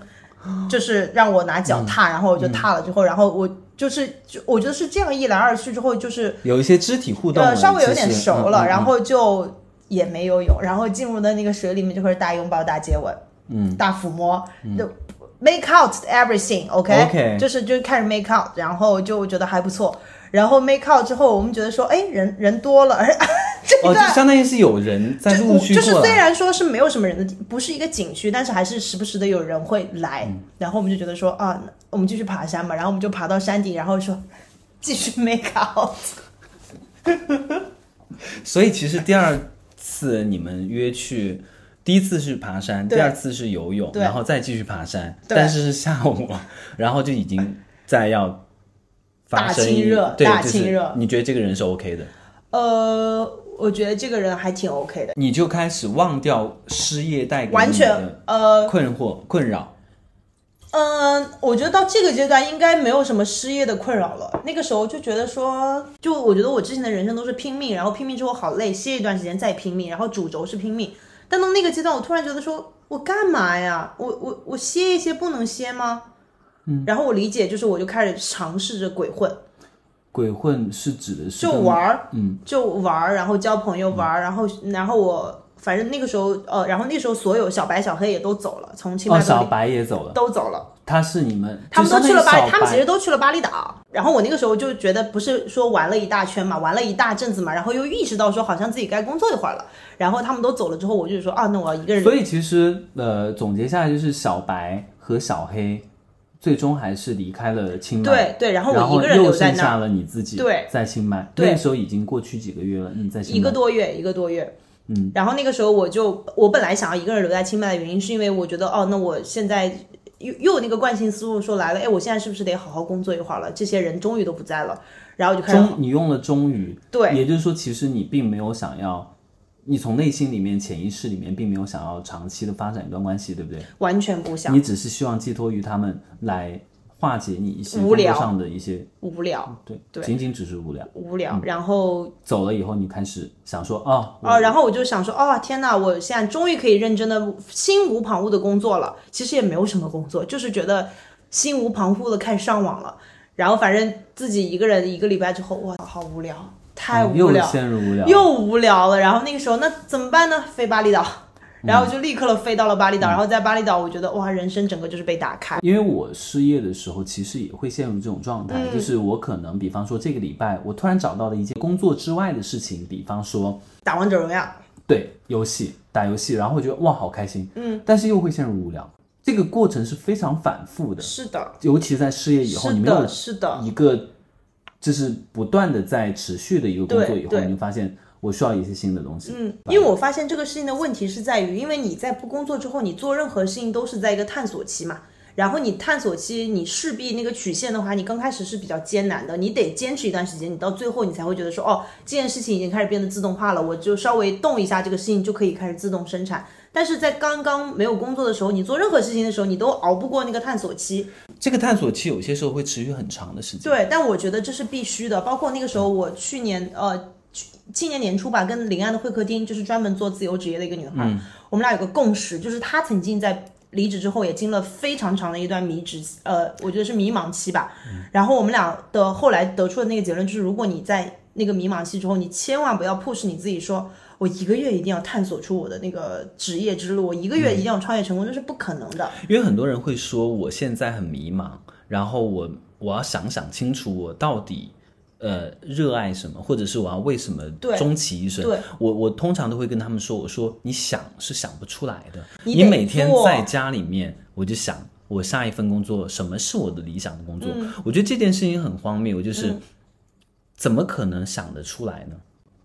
[0.69, 13.15] 就是让我拿脚踏，然后我就踏了之后，然后我就是就我觉得是这样一来二去之后，就是有一些肢体互动，呃稍微有点熟了，然后就也没游泳，然后进入到那个水里面就开始大拥抱、大接吻，
[13.49, 14.43] 嗯，大抚摸，
[14.77, 14.89] 就
[15.39, 19.99] make out everything，OK，、OK 就是就开始 make out，然后就觉得还不错。
[20.31, 23.07] 然后 make out 之后，我们觉得说，哎，人人多了，而
[23.65, 26.09] 这哦，就段、相当于是有人在陆续就是虽。
[26.09, 30.25] 然说是没有什么人的，不是一个景区，但是还是时不时的有人会来。
[30.27, 34.21] 嗯然后我们就觉得说啊，我们继续爬山嘛，然后我们就爬到山顶，然后说
[34.81, 35.95] 继续 make out。
[38.43, 39.39] 所以其实第二
[39.77, 41.41] 次你们约去，
[41.85, 46.27] 第一次是爬山，第二次是游泳，然后再继续爬山，对但是是下午，
[46.75, 48.45] 然后就已经在要
[49.29, 52.05] 发大生一亲热，大就是亲热你觉得这个人是 OK 的，
[52.49, 59.75] 呃，我觉得这个人还挺 OK 的，你就开始忘掉失业带给你完全的呃困惑、困扰。
[60.71, 64.41] 嗯、我觉得到这个阶段应该没有什么失业的困扰了。
[64.45, 70.91] 那个时候就觉得说，就我觉得我之前的人生都是拼命，然后拼命之后好累，歇一段时间再拼命，然后主轴是拼命。
[71.27, 73.95] 但到那个阶段，我突然觉得说，我干嘛呀？
[73.97, 76.03] 我我我歇一歇不能歇吗？
[76.69, 79.29] 嗯，然后我理解就是，我就开始尝试着鬼混，
[80.11, 90.65] 鬼混是指的是就玩儿，嗯，就玩儿，然后交朋友玩儿，然后然后我反正那个时候呃，然后那时候所有小白小黑也都走了，从清迈哦，小白也走了，都走了。
[90.85, 93.75] 他是你们，他们都去了巴，他们其实实都去了巴厘岛。
[93.91, 99.63] 然后我那个时候就觉得，不是说玩了一大圈嘛，玩了一大阵子嘛，然后又意识到说好像自己该工作一会儿了。
[99.99, 102.01] 然后他们都走了之后，我就说啊，那我要一个人。
[102.01, 105.79] 所以其实呃，总结下来就是小白和小黑
[106.39, 111.29] 最终还是离开了清迈，对对，然后我一个人又留在那儿，剩下了你自己，对，在清迈。
[111.35, 111.51] 对。
[111.51, 113.37] 那时候已经过去几个月了，你在清迈。
[113.37, 114.57] 一个多月，一个多月。
[114.87, 119.65] 嗯，然后那个时候我就，我本来想要一个人留在清迈的原因，是因为我觉得，哦，那我现在
[120.17, 123.51] 又又有那个惯性思路说来了，哎，我现在是不是得好好工作一会儿了？
[123.51, 124.81] 这些人终于都不在了，
[125.17, 127.13] 然后就开始终你用了终于，对。
[127.13, 129.15] 也就是说，其实你并没有想要，
[129.69, 133.61] 你从内心里面、潜意识里面并没有想要长期的发展一段关系，对不对？
[133.77, 136.59] 完全不想你只是希望寄托于他们来
[136.97, 140.83] 化解你一些无聊上的一些，无聊对，对仅仅只是无聊。
[140.95, 148.95] 无聊，然后走了以后，你开始想说，哦，我哦，然后我就想说，哦，天哪，我现在终于可以认真的、心无旁骛的工作了。
[149.11, 150.89] 其实也没有什么工作，就是觉得
[151.29, 152.97] 心无旁骛的开始上网了。
[153.35, 156.35] 然后反正自己一个人一个礼拜之后，哇，好无聊，
[156.79, 158.97] 太无嗯又聊，陷入无聊，又无聊了。
[158.97, 160.41] 然后那个时候，那怎么办呢？
[160.55, 161.05] 飞巴厘岛，
[161.61, 163.09] 然后就立刻了飞到了巴厘岛。
[163.09, 165.59] 然后在巴厘岛，我觉得哇，人生整个就是被打开。
[165.61, 168.73] 因为我失业的时候，其实也会陷入这种状态，嗯。
[168.73, 174.49] 就是我可能，比方说这个礼拜，我突然找到了一件工作之外的事情，比方说打王者荣耀，
[174.87, 178.89] 对游戏打游戏，然后我觉得哇好开心，嗯，但是又会陷入无聊，
[179.21, 183.99] 这个过程是非常反复的，是的，尤其在失业以后，你没有的，是的，一个
[184.79, 195.01] 就是不断的在持续的一个工作以后，你就发现我需要一些新的东西，嗯，因为我发现这个事情的问题是在于，因为你在不工作之后，你做任何事情都是在一个探索期嘛。
[195.35, 206.45] 然后你探索期，你势必那个曲线的话，你刚开始是比较艰难的，你得坚持一段时间，你到最后你才会觉得说，哦，这件事情已经开始变得自动化了，我就稍微动一下这个事情就可以开始自动生产。
[206.71, 211.07] 但是在刚刚没有工作的时候，你做任何事情的时候，你都熬不过那个探索期。
[211.39, 215.21] 这个探索期有些时候会持续很长的时间，对，但我觉得这是必须的。
[215.21, 217.11] 包括那个时候，我去年呃
[217.73, 221.11] 去年年初吧，跟临安的会客厅，就是专门做自由职业的一个女孩，
[221.49, 227.71] 我们俩有个共识，就是她曾经在离职之后也经了非常长的一段迷职，呃，我觉得是迷茫期吧。
[228.11, 239.09] 然后我们俩的后来得出的那个结论就是，如果你在那个迷茫期之后，你千万不要 push 你自己，说我一个月一定要探索出我的那个职业之路，我一个月一定要创业成功，这是不可能的。
[239.27, 241.51] 因为很多人会说，我现在很迷茫，
[241.87, 242.49] 然后我
[242.79, 244.71] 我要想想清楚，我到底。
[245.19, 247.43] 呃，热爱什么，或者是我要为什么
[247.77, 248.43] 终其一生？
[248.43, 252.23] 对，我我通常都会跟他们说，我说你想是想不出来的。
[252.43, 254.77] 你每天在家里面，我就想
[255.09, 257.49] 我下一份工作什么是我的理想的工作？
[257.83, 259.53] 我觉得这件事情很荒谬，就是
[260.55, 262.15] 怎么可能想得出来呢？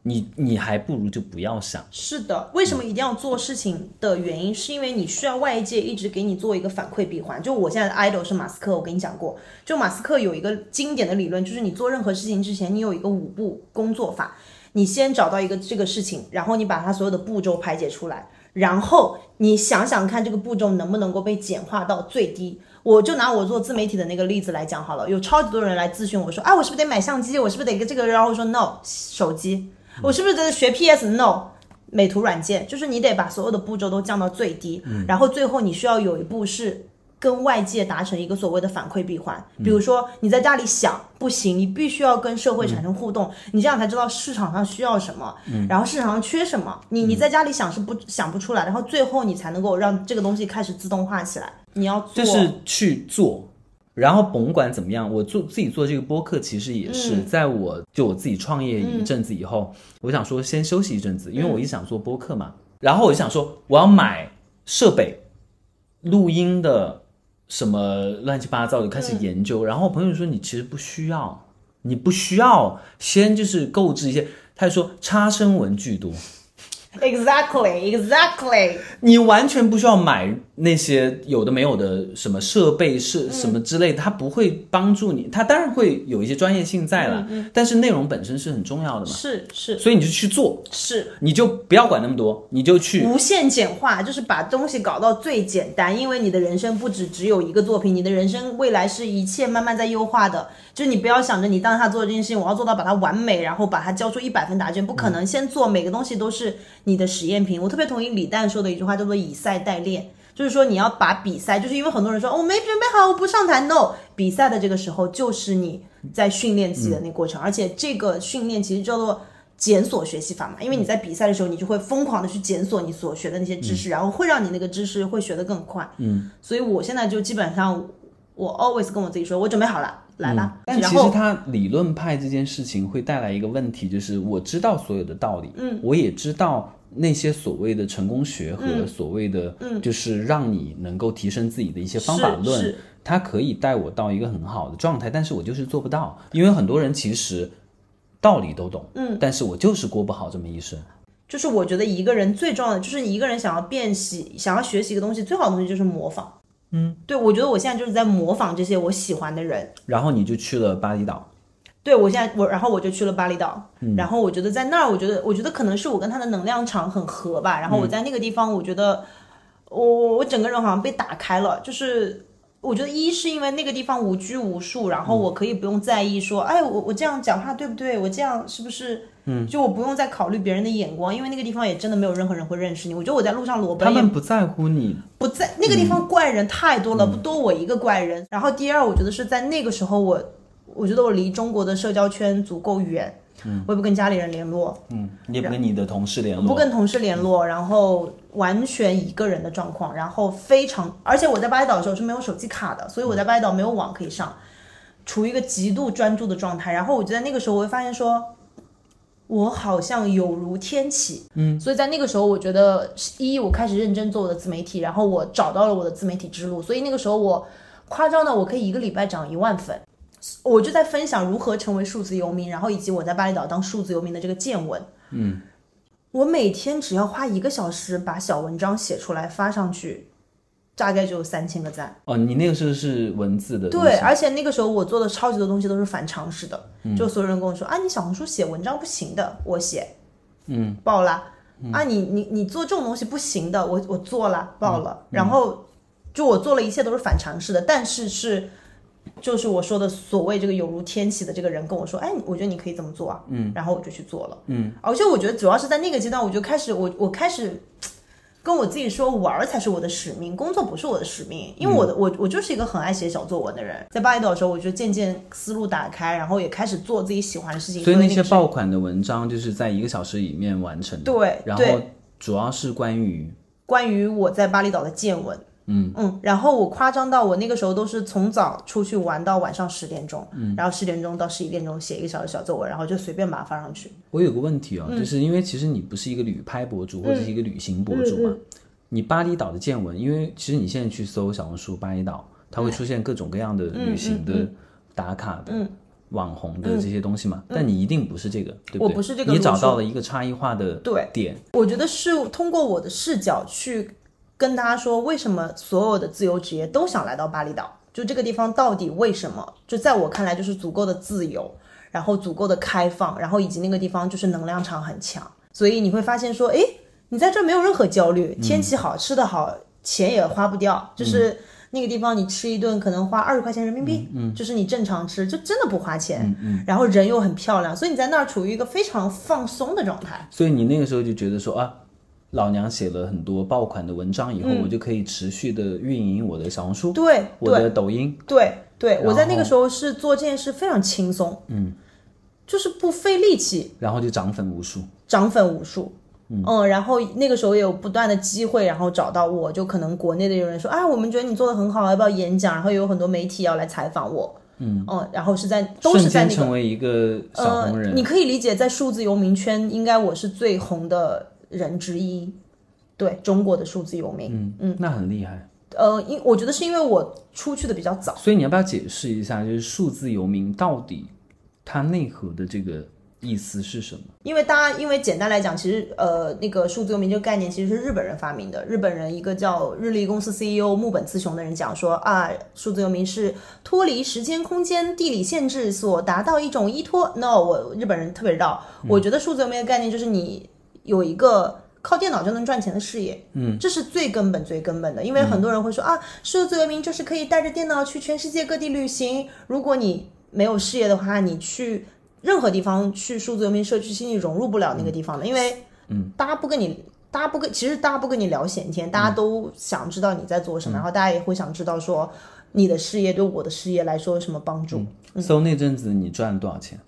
[0.07, 1.82] 你你还不如就不要想。
[1.90, 7.42] 是的，为什么一定要做事情的原因，是因为你需要外界一直给你做一个反馈闭环。
[7.42, 14.36] 就我现在的 idol 是马斯克，我跟你讲过，就马斯克有一个经典的理论，就是你做任何事情之前，你有一个五步工作法。
[14.76, 22.61] 你先找到一个这个事情，然后你把它所有的步骤排解出来，然后你想想看这个步骤能不能够被简化到最低。
[22.82, 27.38] 我就拿我做自媒体的那个例子来讲好了，有超级多人来咨询我说，啊，我是不是得买相机？
[27.38, 28.07] 我是不是得个这个？
[28.09, 29.70] 然后我说 no，手机。
[30.03, 31.49] 我是不是在学 PS？No，
[31.86, 36.86] 美图软件就是你得把所有的步骤都降到最低，然后最后你需要有一步是
[37.18, 39.42] 跟外界达成一个所谓的反馈闭环。
[39.62, 45.34] 比如说你在家里想不行，你必须要跟社会产生互动，你这样才知道市场上需要什么，
[45.68, 46.78] 然后市场上缺什么。
[46.90, 51.51] 你你在家里想是不想不出来，然后最后你才能够让这个东西开始自动化起来。
[51.72, 53.49] 你要做，就是去做。
[53.95, 62.55] 然后甭管怎么样，我做自己做这个播客，其实也是在我就我自己创业一阵子以后，我想说先休息一阵子，因为我一直想做播客嘛。
[62.80, 64.30] 然后我就想说我要买
[64.66, 65.20] 设备，
[66.03, 67.03] 录音的
[67.47, 69.64] 什么乱七八糟的，开始研究。
[69.64, 71.47] 然后朋友说你其实不需要，
[71.82, 74.26] 你不需要先就是购置一些，
[74.57, 76.12] 他就说差生文具多。
[77.01, 78.76] Exactly, exactly。
[79.01, 85.28] 你完全不需要买那些有的没有的什么设备是什么之类的，它不会帮助你。
[85.32, 89.12] 它当然会有一些专业性在了，但是内容本身是很重要的嘛。
[89.12, 95.98] 是是，所以你就去做，是你就不要管那么多，你就去无限简化，就是把东西搞到最简单。
[95.98, 100.48] 因为你的人生不止只有一个作品，你的人生未来是一切慢慢在优化的。
[100.72, 105.24] 就是你不要想着你当下做这件事情，我要做到把它完美，然后把它交出一百分答卷，不可能。
[105.26, 106.57] 先做每个东西都是。
[106.86, 113.61] 你的实验品，我特别同意李诞说的一句话，叫做以赛代练，就是说你要把比赛，就是因为很多人说我没准备好，我不上台。
[113.68, 115.82] No，比赛的这个时候就是你
[116.12, 119.20] 在训练自己的那个过程，而且这个训练其实叫做
[119.57, 125.89] 检索学习法嘛，因为你在比赛的时候，你就会疯狂的去检索你所学的那些知识，然后会让你那个知识会学得更快。
[125.99, 127.87] 嗯，所以我现在就基本上，
[128.35, 130.59] 我 always 跟我自己说，我准备好了，来吧。
[130.66, 136.74] 但其实他理论派这件事情会带来一个问题，就是我知道所有的道理，嗯，我也知道。
[136.95, 147.51] 那些所谓的成功学和所谓的，就是让你能够提升自己的一些方法论，它可以带我到一个很好的状态，但是我就是做不到，因为很多人其实
[148.20, 150.78] 道理都懂，嗯，但是我就是过不好这么一生。
[151.26, 156.32] 就是我觉得一个人最重要的，就是一个人想要变习，想要学习一个东西，最好的东西就是模仿。
[156.70, 159.72] 嗯，对，我觉得我现在就是在模仿这些我喜欢的人。
[159.86, 161.30] 然后你就去了巴厘岛。
[161.85, 163.62] 对，我现在我然后我就去了巴厘岛，
[163.95, 167.61] 然后我觉得在那儿，我觉得我觉得可能是我跟他的能量场很合吧。
[167.61, 169.05] 然后我在那个地方，我觉得
[169.68, 171.61] 我我我整个人好像被打开了。
[171.61, 172.24] 就是
[172.62, 177.99] 我觉得一是因为那个地方无拘无束，然后我可以不用在意说，哎，我我这样讲话对不对？
[177.99, 179.11] 我这样是不是？
[179.26, 182.95] 嗯，就我不用再考虑别人的眼光，因为那个地方也真的没有任何人会认识你。
[182.95, 188.26] 我觉得我在路上裸奔，他们不在乎你，不在那个地方怪人太多了，不多我一个怪人。
[188.30, 190.22] 然后第二，我觉得是在那个时候我。
[190.75, 204.35] 我觉得我离中国的社交圈足够远，嗯，我也不跟家里人联络，嗯，你也不跟你的同事联络，不跟同事联络，然后完全一个人的状况，然后非常，而且我在巴厘岛的时候是没有手机卡的，所以我在巴厘岛没有网可以上，
[205.07, 206.72] 处于一个极度专注的状态。
[206.72, 208.22] 然后我觉得那个时候我会发现说，
[209.27, 217.47] 我好像有如天启，嗯，所以在那个时候我觉得一我开始认真做我的自媒体，然后我找到了我的自媒体之路，所以那个时候我
[217.89, 219.81] 夸张的我可以一个礼拜涨一万粉。
[220.43, 224.81] 我就在分享如何成为数字游民，然后以及我在巴厘岛当数字游民的这个见闻。
[225.11, 225.41] 嗯，
[226.12, 230.09] 我每天只要花一个小时把小文章写出来发上去，
[230.75, 231.95] 大概就有三千个赞。
[232.07, 233.68] 哦，你那个时候是文字的。
[233.68, 236.64] 对，而且那个时候我做的超级多东西都是反常识的，
[236.97, 239.87] 就所有人跟我说啊，你小红书写文章不行的，我写，
[240.47, 241.22] 嗯，爆了。
[241.72, 245.05] 啊，你你你做这种东西不行的，我我做了，爆了。
[245.11, 245.64] 然后
[246.14, 248.49] 就我做了一切都是反常识的，但是是。
[249.25, 257.62] 就是我说的所谓这个有如天启的这个人跟我说，哎，我觉得你可以这么做啊，嗯，然后我就去做了，嗯，而且我觉得主要是在那个阶段，我就开始我我开始。
[258.45, 261.55] 跟我自己说，玩儿才是我的使命，工作不是我的使命。
[261.57, 263.77] 因为我的我我就是一个很爱写小作文的人。
[263.89, 267.83] 在巴厘岛的时候，我就渐渐思路打开，然后也开始做自己喜欢的事情。
[267.83, 271.11] 所以那些爆款的文章就是在一个小时里面完成的。
[271.11, 271.64] 对，然后
[272.18, 273.33] 主要是关于
[273.64, 275.39] 关于我在巴厘岛的见闻。
[275.66, 283.90] 嗯嗯，然后我夸张到我那个时候都是从早出去玩到晚上十点钟，嗯，然后十点钟到十一点钟写一个小时小作文，然后就随便把它发上去。
[284.10, 288.36] 我有个问题啊，就是因为其实你不是一个旅拍博主或者是一个旅行博主嘛，
[288.90, 294.46] 你巴厘岛的见闻，因为其实你现在去搜小红书巴厘岛，它会出现各种各样的旅行的
[294.94, 295.66] 打卡的
[296.10, 298.86] 网红的这些东西嘛，但你一定不是这个，对不对？
[298.86, 303.90] 我不是这个，你找到了一个差异化的对点，我觉得是通过我的视角去。
[304.37, 307.78] 跟大家说，为什么所有的自由职业都想来到巴厘岛？
[307.93, 309.55] 就这个地方到底为什么？
[309.68, 311.55] 就在我看来，就是足够的自由，
[311.93, 315.24] 然后足够的开放，然后以及那个地方就是能量场很强。
[315.53, 316.59] 所以你会发现说，哎，
[317.11, 319.55] 你在这没有任何焦虑，天气好，吃的好，
[319.85, 320.93] 钱也花不掉。
[320.97, 321.39] 就是
[321.70, 326.35] 那个地方，你吃一顿可能花二十块钱人民币，嗯，就是你正常吃，就真的不花钱。
[326.41, 326.64] 嗯嗯。
[326.66, 330.26] 然后人又很漂亮，所以你在那儿处于一个非常放松的状态。
[330.32, 331.72] 所以你那个时候就觉得说啊。
[332.35, 341.72] 老娘写了很多爆款的文章以后，我就可以持续的运营我的小红书，对，我的抖音，对对，我在那个时候是做这件事非常轻松，嗯，
[342.45, 345.93] 就是不费力气，然后就涨粉无数，涨粉无数，
[346.28, 352.53] 嗯，然后那个时候也有不断的机会，然后找到我，就可能国内的有人说，啊，我们觉得你做的很好，要不要演讲？
[352.55, 361.28] 然后有很多媒体要来采访我，嗯，哦，然后是在都是在那个成为一个小红人，你可以理解在数字游民圈，应该我是最红的。
[361.55, 362.32] 人之一，
[362.96, 365.48] 对中国的数字游民，嗯嗯，那很厉害。
[365.76, 371.07] 呃，因我觉得是因为我出去的比较早，所以你要不要解释一下，就是数字游民到底
[371.64, 372.86] 它内核的这个
[373.18, 374.02] 意思是什么？
[374.22, 378.64] 因为大家，因为简单来讲，其实呃，那个数字游民这个概念其实是日本人发明的。
[378.66, 383.34] 日本人一个叫日立公司 CEO 木本次雄的人讲说啊，数字游民是
[383.64, 387.12] 脱离时间、空间、地理限制所达到一种依托。
[387.16, 388.62] No，我日本人特别绕。
[388.86, 390.48] 我觉得数字游民的概念就是你。
[390.85, 395.05] 有一个靠电脑就能赚钱的事业，嗯，这是最根本、最根本的。
[395.05, 399.28] 因为很多人会说啊，数字游民就是可以带着电脑去全世界各地旅行。
[399.47, 401.87] 如果你没有事业的话，你去
[402.22, 412.11] 任何地方去数字游民社区，其实你融入不了那个地方的，因为，嗯，大家不跟你，大家不跟，其实大家不跟你聊闲天，大家都想知道你在做什么，然后大家也会想知道说
[412.53, 414.85] 你的事业对我的事业来说有什么帮助。
[415.20, 416.78] 搜那阵子你赚了多少钱？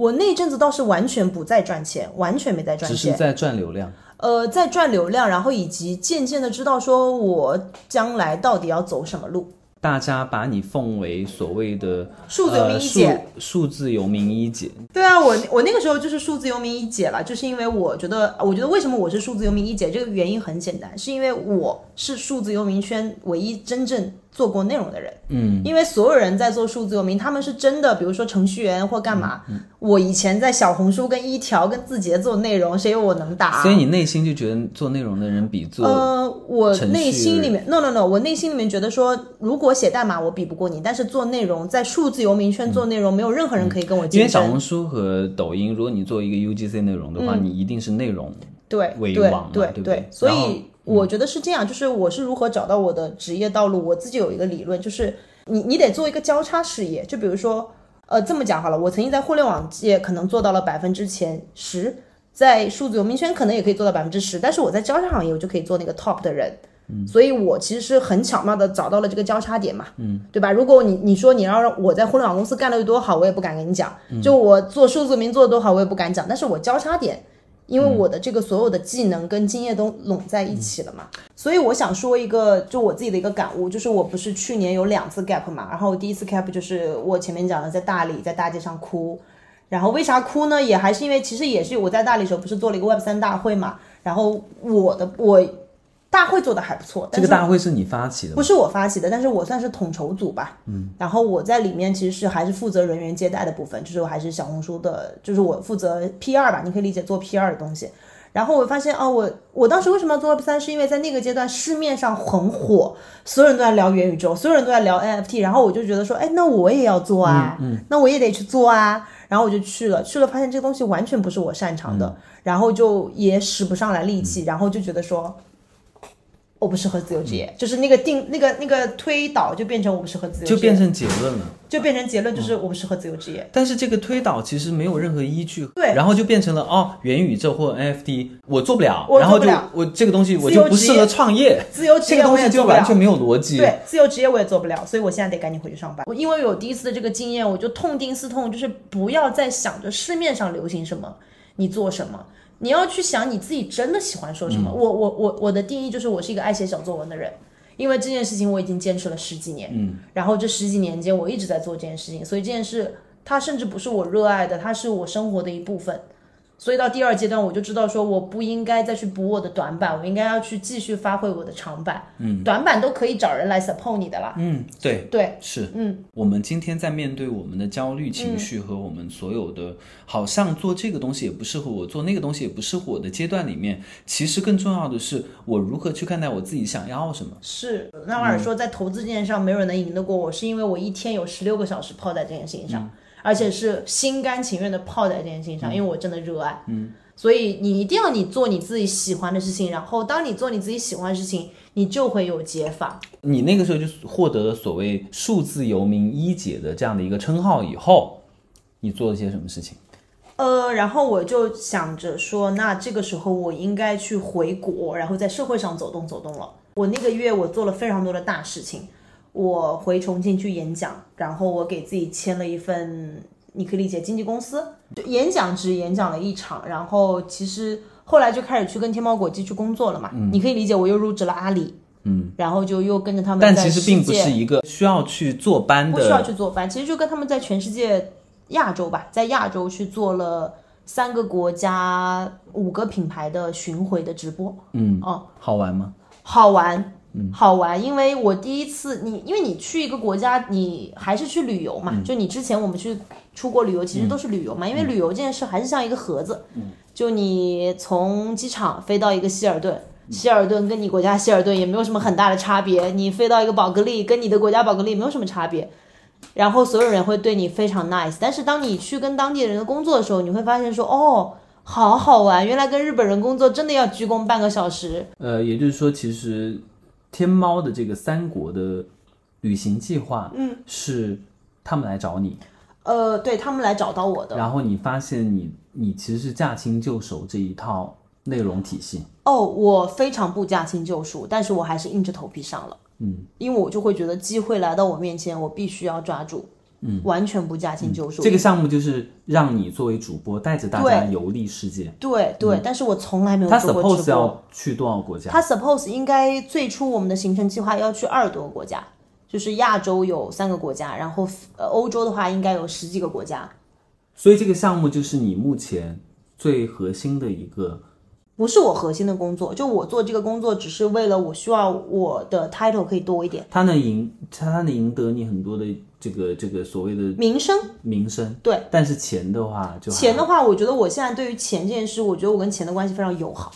[0.00, 3.92] 我那阵子倒是完全不再赚钱，完全没在赚钱，只是在赚流量。
[4.16, 9.52] 呃，在赚流量，然后以及渐渐的知道说我将来到底要走什么路。
[9.78, 14.70] 大家把你奉为所谓的数字游民一姐，数字游民一姐。
[14.90, 24.10] 对啊，我我那个时候就是数字游民一姐了，就是因为我觉得，我觉得为什么我是数字游民一姐，这个原因很简单，是因为我是数字游民圈唯一真正。
[24.32, 29.42] 做过内容的人，嗯，因为所有人在做数字游民，他们是真的，比如说程序员或干嘛。
[29.80, 33.62] 我以前在小红书跟一条跟字节做内容，谁有我能打？
[33.62, 44.20] 所以你内心就觉得做内容的人比做呃，我内心里面 no no no，我内心里面觉得说，如果写代码我比不过你，但是做内容在数字游民圈做内容，没有任何人可以跟我竞争。
[44.20, 48.32] 因为小红书和抖音，如果你做一个 UGC 内容的话，你一定是内容
[48.68, 50.64] 对为王对对对，所以。
[50.84, 53.86] 我觉得是这样，就是我是如何找到我的职业道路。
[53.86, 55.14] 我自己有一个理论，就是
[55.46, 57.04] 你你得做一个交叉事业。
[57.04, 57.70] 就比如说，
[58.06, 61.94] 呃，这么讲好了，我曾经在互联网界可能做到了百分之前十，
[62.32, 66.52] 在数字游民圈可能也可以做到百分之十，但是我在交叉行业我就可以做那个 top 的人。
[66.88, 69.86] 嗯，所以我其实是很巧妙的找到了这个交叉点嘛。
[69.98, 70.50] 嗯，对吧？
[70.50, 73.94] 如果你你说你要让我在互联网公司干的有多好，我也不敢跟你讲。
[74.22, 76.26] 就我做数字游民做的多好，我也不敢讲。
[76.26, 77.22] 但是我交叉点。
[77.70, 81.06] 因为我的这个所有的技能跟经验都拢在一起了嘛，
[81.36, 89.16] 所以我想说一个，就我自己的一个感悟，就是我不是去年有两次 gap 嘛，然后第一次 gap 就是我前面讲的在大理在大街上哭，
[89.68, 90.60] 然后为啥哭呢？
[90.60, 95.40] 也还是因为其实也是我在大理时候不是做了一个 Web 三大会嘛，然后我的我。
[96.10, 98.34] 大会做的还不错，这个大会是你发起的？
[98.34, 100.58] 不是我发起的，但是我算是统筹组吧。
[100.66, 107.88] 嗯，然后我在里面其实是还是负责人员接待的部分，就是我还是小红书的，就是我负责 P 二吧，你可以理解做 P 二的东西。
[108.32, 110.60] 然后我发现哦，我我当时为什么要做 Web 三？
[110.60, 117.56] 是因为在那个阶段市面上很火，所有人都在聊元宇宙，所有人都在聊 NFT，然后我就觉得说，哎，那我也要做啊，
[117.88, 119.08] 那我也得去做啊。
[119.28, 125.32] 然后我就去了，去了发现这个东西完全不是我擅长的，然后就也使不上来力气，然后就觉得说。
[126.60, 131.46] 我不适合自由职业，就是那个定那个那个推导就变成我不适合自由职业，就变成结论了。
[131.70, 133.48] 就变成结论就是我不适合自由职业。
[133.52, 135.94] 但是这个推导其实没有任何依据，对。
[135.94, 143.56] 然后就变成了哦，元宇宙或 NFT 我做不了，我做然后就我这个东西我就不适合创业，自由职业我这个东西就完全没有逻辑。
[143.56, 146.04] 对，自由职业我也做不了，所以我现在得赶紧回去上班。
[146.06, 151.16] 我因为有第一次的这个经验，我就痛定思痛，就是不要再想着市面上流行什么，
[151.56, 152.26] 你做什么，
[152.60, 154.72] 你要去想你自己真的喜欢说什么。
[154.72, 157.30] 我我我我的定义就是我是一个爱写小作文的人。
[157.76, 162.94] 因为这件事情我已经坚持了十几年，嗯，然后这十几年间我一直在做这件事情，所以这件事
[163.24, 165.98] 它甚至不是我热爱的，它是我生活的一部分。
[166.60, 172.02] 所以到第二阶段，我就知道说我不应该再去补我的短板，我应该要去继续发挥我的长板。
[172.18, 174.34] 嗯，短板都可以找人来 support 你的啦。
[174.36, 187.32] 嗯，对，对，是，嗯，我们今天在面对我们的焦虑情绪和我们所有的，好像做这个东西也不适合我，做那个东西也不适合我的阶段里面，其实更重要的是我如何去看待我自己想要什么。
[187.40, 187.90] 是。
[188.06, 192.90] 那瓦尔说，在投资这件事上，没有人能赢得过我，是因为我一天有十六个小时泡在这件事情上，
[193.22, 196.62] 而且是心甘情愿的泡在这件事情上，因为我真的热爱。
[196.66, 196.92] 嗯。
[197.16, 202.98] 所以你一定要你做你自己喜欢的事情，然后当你做你自己喜欢的事情，你就会有解法。
[203.20, 208.22] 你那个时候就获得了所谓“数字游民一姐”的这样的一个称号以后，
[208.80, 209.76] 你做了些什么事情？
[210.36, 216.50] 呃，然后我就想着说，那这个时候我应该去回国，然后在社会上走动走动了。
[216.76, 218.88] 我那个月我做了非常多的大事情，
[219.32, 223.22] 我回重庆去演讲，然后我给自己签了一份，
[223.52, 224.62] 你可以理解经纪公司，
[224.94, 238.12] 就演讲只演讲了一场，然后其实后来就开始去跟天猫国际去工作了嘛，你可以理解我又入职了阿里，嗯，然后就又跟着他们，但其实并不是一个需要去坐班的，不需要去坐班，其实就跟他们在全世界
[238.48, 240.52] 亚洲吧，在亚洲去做了
[240.84, 245.94] 三个国家五个品牌的巡回的直播，嗯，哦，好玩吗？
[246.22, 246.92] 好玩，
[247.32, 252.96] 好玩，因为我第一次你，因为你去一个国家，你还是去旅游嘛，就你之前我们去
[253.34, 256.42] 出国旅游，其实都是旅游嘛，因为旅游这件事还是像一个盒子，
[256.94, 259.80] 就你从机场飞到一个希尔顿。
[260.10, 265.70] 希尔顿跟你国家希尔顿也没有什么很大的差别，你飞到一个宝格丽跟你的国家宝格丽没有什么差别，
[266.34, 276.60] 然后所有人会对你非常 nice，但是当你去跟当地人的工作的时候，你会发现说，哦，好好玩，原来跟日本人工作真的要鞠躬半个小时，呃，也就是说，其实
[277.10, 278.84] 天猫的这个三国的
[279.40, 281.18] 旅行计划，嗯，是
[281.64, 282.36] 他们来找你，
[282.82, 296.44] 呃，对他们来找到我的，然后你发现你你其实是驾轻就熟这一套内容体系，哦，我非常不驾轻就熟，但是我还是硬着头皮上了，嗯，因为我就会觉得机会来到我面前，我必须要抓住，
[296.82, 298.22] 嗯，完全不驾轻就熟。
[298.22, 301.92] 这个项目就是让你作为主播带着大家游历世界。
[301.98, 304.10] 对对，但是我从来没有他做过直 suppose。
[304.10, 305.30] 要去多少国家？
[305.30, 308.82] 他 suppose 应该最初我们的行程计划要去二十多个国家，
[309.28, 313.50] 就是亚洲有三个国家，然后呃欧洲的话应该有十几个国家。
[314.14, 316.00] 所以这个项目就是你目前
[316.38, 317.82] 最核心的一个。
[318.36, 325.66] 不是我核心的工作，就我做这个工作，只是为了我希望我的 title 可以多一点，他能赢，他能赢得你很多的
[326.00, 327.54] 这个这个所谓的名声。
[327.82, 328.34] 名声。
[328.42, 333.52] 对，但是钱的话就钱的话，我觉得我现在对于钱这件事，我觉得我跟钱的关系非常友好，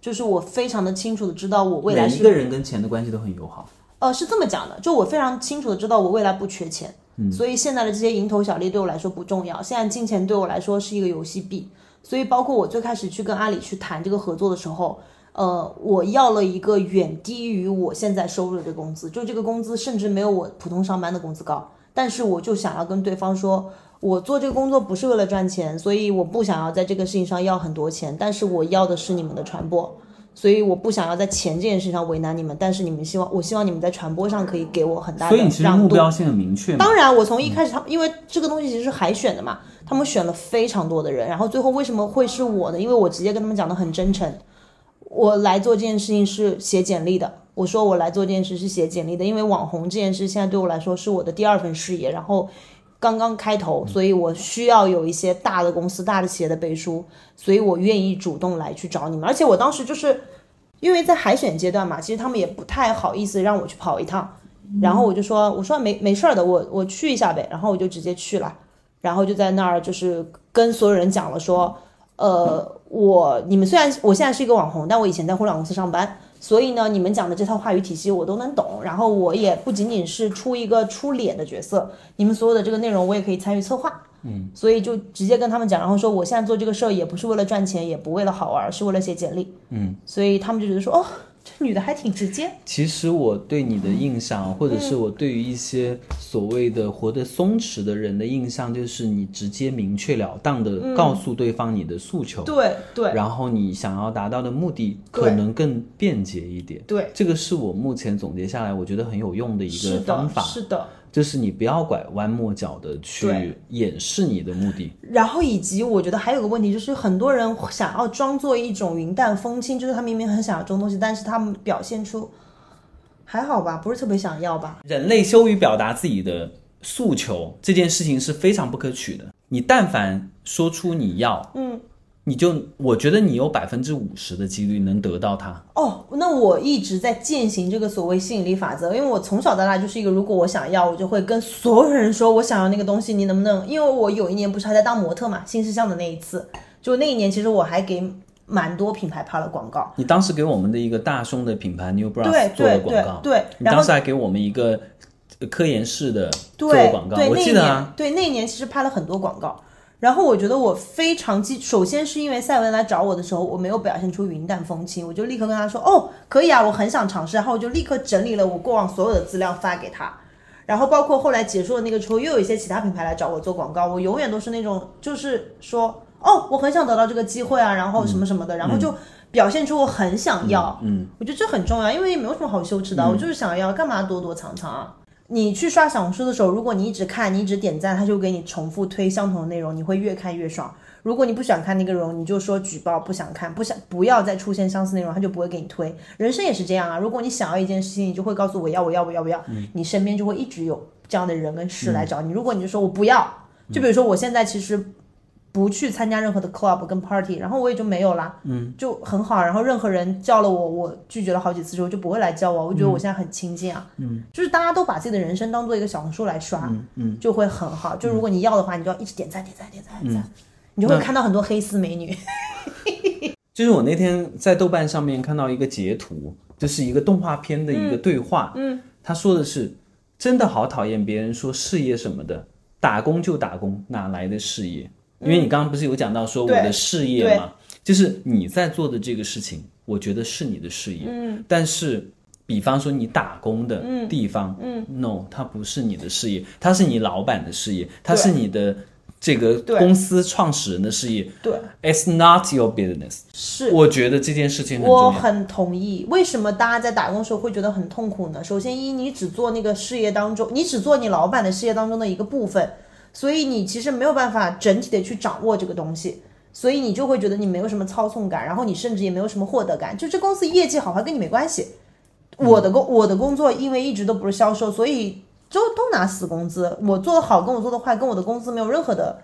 [0.00, 3.68] 就是我非常的清楚的知道我未来是每一个人跟钱的关系都很友好。
[4.00, 9.62] 呃，是这么讲的，就我非常清楚的知道我未来不缺钱，嗯所以现在的这些蝇头小利对我来说不重要。
[9.62, 11.68] 现在金钱对我来说是一个游戏币，
[12.02, 15.00] 所以包括我最开始去跟阿里去谈这个合作的时候，
[15.32, 23.70] 呃，我要了一个远低于我现在收入的这个工资，就这个工资甚至没有我普通上班的工资高，但是我就想要跟对方说。
[24.00, 29.96] 我做这个工作不是为了赚钱，所以我不想要在这个事情上要很多钱，但是我要的是你们的传播。
[30.34, 35.78] 所以我不想要在钱这件事上为难你们，但是你们希望，我希望你们在传播上可以给我很大的所以你其实让。
[35.78, 36.76] 目标性很明确。
[36.76, 42.78] 当然，我从一开始他因为这个东西其实是海选的嘛，他们选了非常多的人，然后最后为什么会是我呢？
[42.78, 44.30] 因为我直接跟他们讲的很真诚，
[45.08, 47.32] 我来做这件事情是写简历的。
[47.54, 52.48] 我说我来做这件事是写简历的，因为网红这件事现在对我来说是我的第二份事业，然后
[52.98, 57.04] 刚刚开头，所以我需要有一些大的公司、大的企业的背书，
[57.36, 59.16] 所以我愿意主动来去找你。
[59.16, 59.28] 们。
[59.28, 60.22] 而且我当时就是
[60.80, 64.28] 因为在海选阶段嘛，其实他们也不太好意思让我去跑一趟，
[64.82, 68.52] 然后我就说我说没没事儿的，我我去一下呗，然后我就直接去了，
[69.00, 71.76] 然后就在那儿就是跟所有人讲了说，
[72.16, 83.90] 呃，我你们虽然我现在是一个网红，但我以前在互联网公司上班，所以呢，你们讲的这套话语体系我都能懂，然后我也不仅仅是出一个出脸的角色，你们所有的这个内容我也可以参与策划。
[84.24, 89.54] 嗯，所以就直接跟他们讲，然后说我现在做这个事儿也不是为了赚钱，也不为了好玩，是为了写简历。
[89.70, 91.06] 嗯，所以他们就觉得说，哦，
[91.64, 92.50] 女的还挺直接。
[92.66, 106.80] 其实我对你的印象，或者是我对于一些所谓的活得松弛的人的印象，就是你直接明确了当的告诉对方你的诉求，对对然后你想要达到的目的可能更便捷一点。
[106.86, 110.86] 对，这个是我目前总结下来，我觉得很有用的一，个方法，是的。
[111.14, 114.92] 就是你不要拐弯抹角的去掩饰你的目的。
[115.00, 122.28] 然后以及我觉得还有个问题，就是很多人想要装作一种云淡风轻，就是他明明很想要这种东西，但是他们表现出
[123.24, 124.80] 还好吧，不是特别想要吧。
[124.84, 126.50] 人类羞于表达自己的
[126.82, 129.24] 诉求这件事情是非常不可取的。
[129.50, 131.80] 你但凡说出你要，嗯，
[132.24, 135.62] 你就我觉得你有百分之五十的几率能得到它。
[135.74, 143.66] 哦，那我一直在践行这个所谓吸引力法则，因为我从小到大就是一个，如果我想要，我就会跟所有人说我想要那个东西，你能不能？
[143.68, 146.48] 因为我有一年不是还在当模特嘛，新事项的那一次，
[146.80, 148.02] 就那一年其实我还给
[148.46, 154.80] 蛮多品牌拍了广告，你当时给我们的一个大胸的品牌 New 对 Bras 做了对对广告，对，你然后当时还给我们一个
[155.40, 157.92] 呃科研室的做了对广告，对，我记得啊。
[157.94, 159.60] 对那一年其实拍了很多广告。
[160.04, 170.12] 然后我觉得我非常激，首先是因为赛文来找我的时候，我没有表现出云淡风轻，我就立刻跟他说，哦，可以啊，我很想尝试，然后我就立刻整理了我过往所有的资料发给他，
[170.66, 178.94] 然后包括后来结束的那个之后，又有一些其他品牌来找我做广告，我永远都是那种就是说，哦，我很想得到这个机会啊，然后什么什么的，然后就
[179.30, 184.94] 表现出我很想要，嗯，我觉得这很重要，因为也没有什么好羞耻的，我就是想要，干嘛躲躲藏藏啊？
[185.28, 190.72] 你去刷小红书的时候，如果你一直看，你一直点赞，它就给你重复推相同的内容，你会越看越爽。
[191.02, 195.94] 如果你不想看那个内容，你就说举报，不想看，不想不要再出现相似内容，它就不会给你推。
[196.18, 202.30] 人生也是这样啊，如果你想要一件事情，你就会告诉我要，我要，我要，我要，你身边就会一直有这样的人跟事来找你。
[202.32, 203.26] 如果你就说我不要，
[203.72, 204.82] 就比如说我现在其实
[205.54, 209.40] 不去参加任何的 club 跟 party，然后我也就没有啦，嗯，就很好。
[209.40, 217.94] 然后任何人叫了我，我拒绝了好几次之后就不会来叫我，我觉得我现在很亲近啊，嗯，就是大家都把自己的人生当做一个小红书来刷，嗯，就会很好。
[217.94, 220.28] 就如果你要的话，你就要一直点赞点赞点赞点赞，
[220.74, 222.12] 你就会看到很多黑丝美女。
[223.54, 229.72] 就是我那天在豆瓣上面看到一个截图，就是一个动画片的一个对话，嗯，他说的是
[230.18, 232.44] 真的好讨厌别人说事业什么的，
[232.80, 234.90] 打工就打工，哪来的事业？
[235.24, 237.52] 因为你刚刚不是有讲到说我的事业嘛，
[237.82, 242.10] 就是你在做的这个事情，我觉得是你的事业，嗯，但是。
[242.46, 248.76] 比方说你打工的地方，嗯，no，它不是你的事业，它是你老板的事业，它是你的
[249.18, 253.20] 这个公司创始人的事业，对，It's not your business。
[253.32, 255.20] 是我觉得这件事情很我重要。
[255.20, 256.06] 很同意。
[256.10, 258.44] 为什么大家在打工的时候会觉得很痛苦呢？
[258.44, 262.68] 首先一，你只做那个事业当中，你只做你老板的事业当中的一个部分，
[263.14, 266.22] 所以你其实没有办法整体的去掌握这个东西。
[266.56, 269.98] 所以你就会觉得你没有什么操纵感，然后你甚至也没有什么获得感。
[269.98, 271.66] 就这公司业绩好坏跟你没关系。
[272.36, 276.78] 我的工我的工作因为一直都不是销售，所以就都拿死工资。
[276.86, 279.18] 我做的好跟我做的坏跟我的工资没有任何的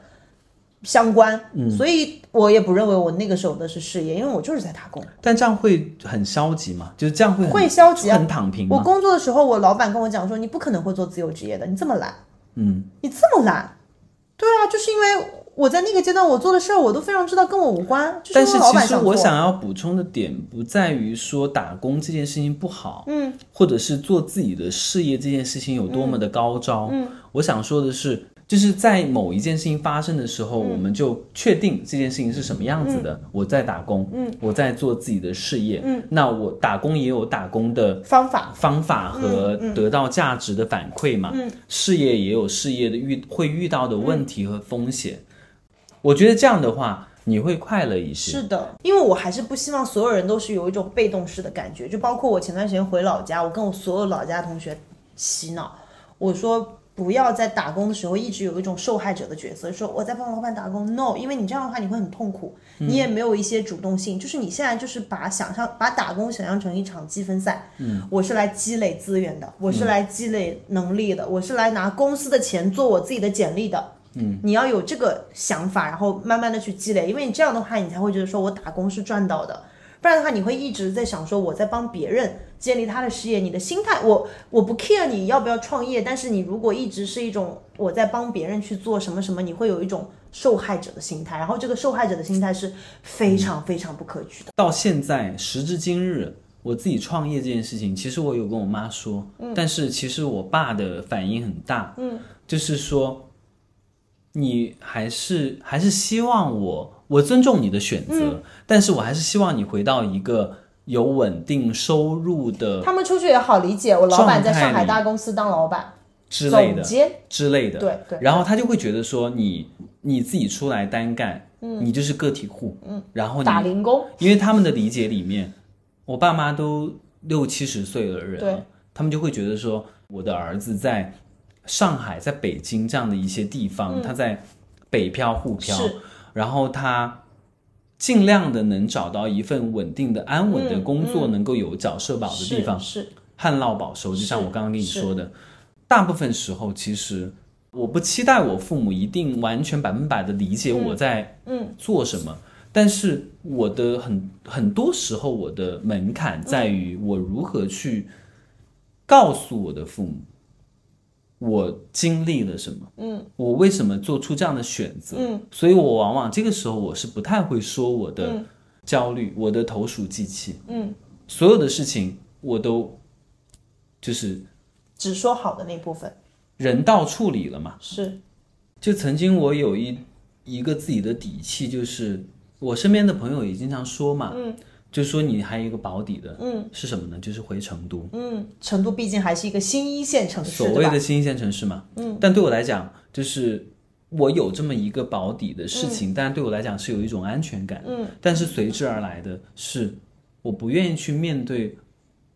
[0.82, 5.01] 相关，嗯所以我也不认为我那个时候的是事业，因为我就是在打工。
[5.20, 6.93] 但这样会很消极嘛？
[6.97, 8.66] 就是这样会很会消极啊很躺平？
[8.68, 12.12] 我工作的时候，我老板跟我讲说，你不可能会做自由职业的，你这么懒，
[12.57, 13.76] 嗯，你这么懒，
[14.41, 28.24] 对啊，就是因为我在那个阶段我做的事儿，我都非常知道跟我无关，就是但是其实我想要补充的点不在于说打工这件事情不好，嗯，或者是做自己的事业这件事情有多么的高招，嗯，我想说的是。
[28.51, 33.20] 就是在某一件事情发生的时候，我们就确定这件事情是什么样子的。
[33.30, 45.20] 我在打工，嗯，我在做自己的事业，嗯，那我打工也有打工的方法，方法和得到价值的反馈嘛，嗯，事业也有事业的遇会遇到的问题和风险。
[46.03, 48.32] 我觉得这样的话，你会快乐一些。
[48.32, 54.76] 是的，因为我还是不希望所有人都是有一种被动式的感觉，就包括我前段时间回老家，我跟我所有老家同学
[55.14, 55.72] 洗脑，
[56.18, 56.80] 我说。
[57.03, 79.62] 不要在打工的时候一直有一种受害者的角色，说我在帮老板打工，no，因为你这样的话你会很痛苦，你也没有一些主动性，就是你现在就是把想象把打工想象成一场积分赛，嗯，我是来积累资源的，我是来积累能力的，我是来拿公司的钱做我自己的简历的，嗯，你要有这个想法，然后慢慢的去积累，因为你这样的话，你才会觉得说我打工是赚到的，
[80.01, 82.40] 不然的话你会一直在想说我在帮别人。
[82.61, 92.70] 建立他的事业，你的心态，我我不 care 你要不要创业，但是你如果一直是一种我在帮别人去做什么什么，你会有一种受害者的心态，然后这个受害者的心态是
[93.03, 94.51] 非常非常不可取的。
[94.57, 103.30] 到现在时至今日，我自己创业这件事情，其实我有跟我妈说，嗯，但是其实我爸的反应很大，嗯，就是说，
[104.33, 110.57] 你还是还是希望我，我尊重你的选择，但是我还是希望你回到一个。
[110.87, 115.93] 有稳定收入的他们出去也好理解，我老板在上海大公司当老板，
[116.28, 116.83] 之类的
[117.28, 118.18] 之类的，对对。
[118.20, 119.70] 然后他就会觉得说你
[120.01, 125.53] 你自己出来单干，你就是个体户，嗯，然后你打零工，因为他们的理解里面，
[126.07, 131.14] 我爸妈都六七十岁的人了，他们就会觉得说，我的儿子在
[131.67, 134.43] 上海、在北京这样的一些地方，他在
[134.89, 135.79] 北漂、沪漂，
[136.33, 137.23] 然后他
[137.99, 144.15] 尽量的能找到一份稳定的、安稳的工作，能够有缴社保的地方，是旱涝保收。
[144.15, 145.31] 就像我刚刚跟你说的，
[145.87, 147.33] 大部分时候其实。
[147.73, 151.73] 我不期待我父母一定完全百分百的理解我在嗯。
[151.79, 152.37] 做什么，
[152.73, 158.09] 但是我的很很多时候我的门槛在于我如何去
[159.07, 160.15] 告诉我的父母，
[161.41, 168.47] 我经历了什么，嗯，我为什么做出这样的选择，嗯，所以我往往这个时候我是不太会说我的嗯。
[168.82, 170.93] 焦虑，我的投鼠忌器，嗯，
[171.28, 172.99] 所有的事情我都
[174.01, 174.43] 就是
[174.97, 176.12] 只说好的那部分。
[176.57, 177.76] 人道处理了嘛。
[177.78, 178.20] 是。
[178.80, 179.99] 就曾经我有一
[180.45, 182.24] 一个自己的底气，就是
[182.59, 184.57] 我身边的朋友也经常说嘛，嗯，
[184.93, 186.68] 就说你还有一个保底的，嗯。
[186.72, 187.18] 是什么呢？
[187.20, 190.72] 就是回成都，嗯，成都毕竟还是一个新一线城市，所？
[190.74, 193.68] 谓的新一线城市嘛，嗯，但对我来讲，就是
[194.09, 199.95] 我有这么一个保底的事情，但对我来讲是有一种安全感，嗯，但是随之而来的是，
[200.43, 201.76] 我不愿意去面对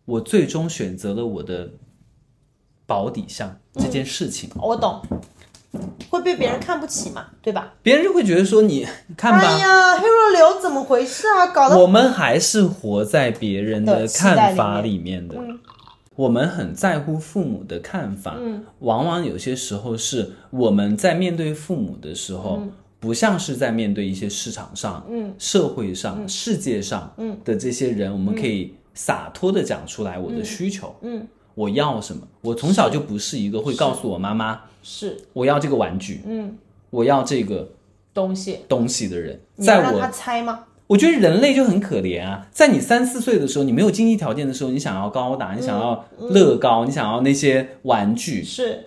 [0.05, 1.71] 我最终选择了我的
[2.85, 4.49] 保底项这件事情。
[4.55, 5.01] 我懂，
[6.09, 7.73] 会被别人看不起嘛，对吧？
[7.81, 8.85] 别人就会觉得说你
[9.17, 11.47] 看吧，哎呀，黑若流怎么回事啊？
[11.47, 15.35] 搞得我们还是活在别人的看法里面的。
[16.15, 18.63] 我们很在乎父母的看法，嗯。
[18.79, 22.61] 往往有些时候是我们在面对父母的时候，
[23.01, 25.33] 不像是在面对一些市场上、嗯。
[25.37, 27.37] 社会上、世界上嗯。
[27.43, 31.27] 的这些人，我们可以洒脱的讲出来我的需求，嗯。
[31.53, 32.25] 我要什么。
[32.39, 35.17] 我从小就不是一个会告诉我妈妈是。
[35.33, 36.55] 我要这个玩具，嗯。
[36.91, 37.67] 我要这个
[38.13, 40.65] 东西，东西的人，在我让他猜吗？
[40.87, 48.85] 我觉得人类就很可怜啊，在你三四岁的时候，你没有经济条件的时候，你想要高达，你想要乐高，你想要那些玩具，是。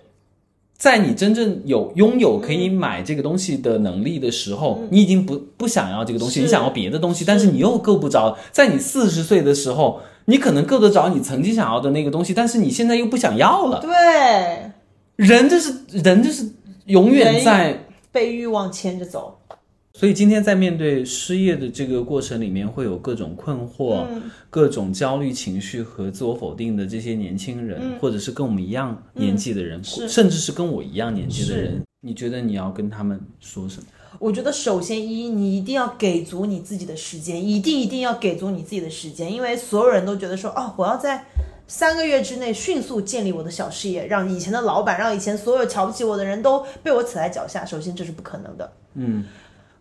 [0.78, 8.38] 在你真正有拥有可以买这个东西的能力的时候，你已经不不想要这个东西，你想要别的东西，但是你又够不着。
[8.53, 13.80] 在你四十岁的时候，你可能够得着你曾经想要的那个东西，但是你现在又不想要了。
[13.80, 14.70] 对，
[15.18, 16.48] 人就是人就是
[16.86, 19.36] 永远在被欲望牵着走。
[19.92, 24.06] 所以今天在面对失业的这个过程里面，会有各种困惑、
[24.48, 33.86] 各种焦虑情绪和自我否定的这些年轻人，或者是跟我们一样年纪的人，是甚至是跟我一样年纪的人，你觉得你要跟他们说什么？
[34.20, 41.24] 我觉得首先一，你一定要给足你自己的时间，一定一定要给足你自己的时间，因为所有人都觉得说，哦，我要在
[41.68, 47.62] 三个月之内迅速建立我的小事业，让以前的老板，让以前所有瞧不起我的人都被我踩在脚下。
[47.62, 48.72] 首先这是不可能的。
[48.94, 49.24] 嗯，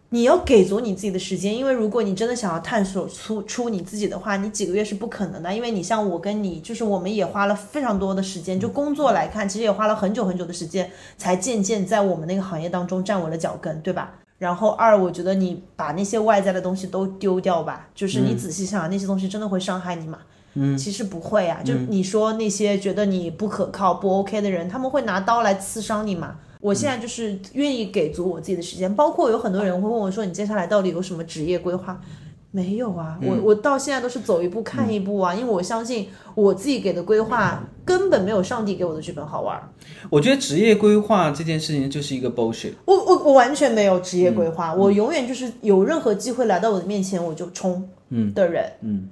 [0.10, 5.54] 你要给足你自己的时间，因为如果你真的想要探索出出你自己的话，你几个月是不可能的。
[5.54, 14.14] 因为你像我跟你，就是我们也花了非常多的时间，就工作来看，其实也花了很久很久的时间，才渐渐在我们那个行业当中站稳了脚跟，对吧？
[14.38, 20.20] 然后二，我觉得你把那些外在的东西都丢掉吧，就是你仔细想想，那些东西真的会伤害你吗？
[20.22, 20.37] 嗯，
[20.78, 21.62] 其实不会啊。
[21.64, 26.36] 就你说那些觉得你不可靠、不 OK 的人，他们会拿刀来刺伤你吗？
[26.60, 32.02] 我现在就是愿意给足我自己的时间，包括有很多人会问我说：“你接下来到底有什么职业规划？”
[32.50, 39.62] 没有啊，我我到现在都是走一步看一步啊，因为我相信我自己给的规划根本没有上帝给我的剧本好玩。
[40.10, 42.72] 我觉得职业规划这件事情就是一个 bullshit。
[42.86, 47.88] 我我我完全没有职业规划，我永远就是有任何机会来到我的面前我就冲
[48.34, 48.66] 的人。
[48.82, 49.10] 嗯，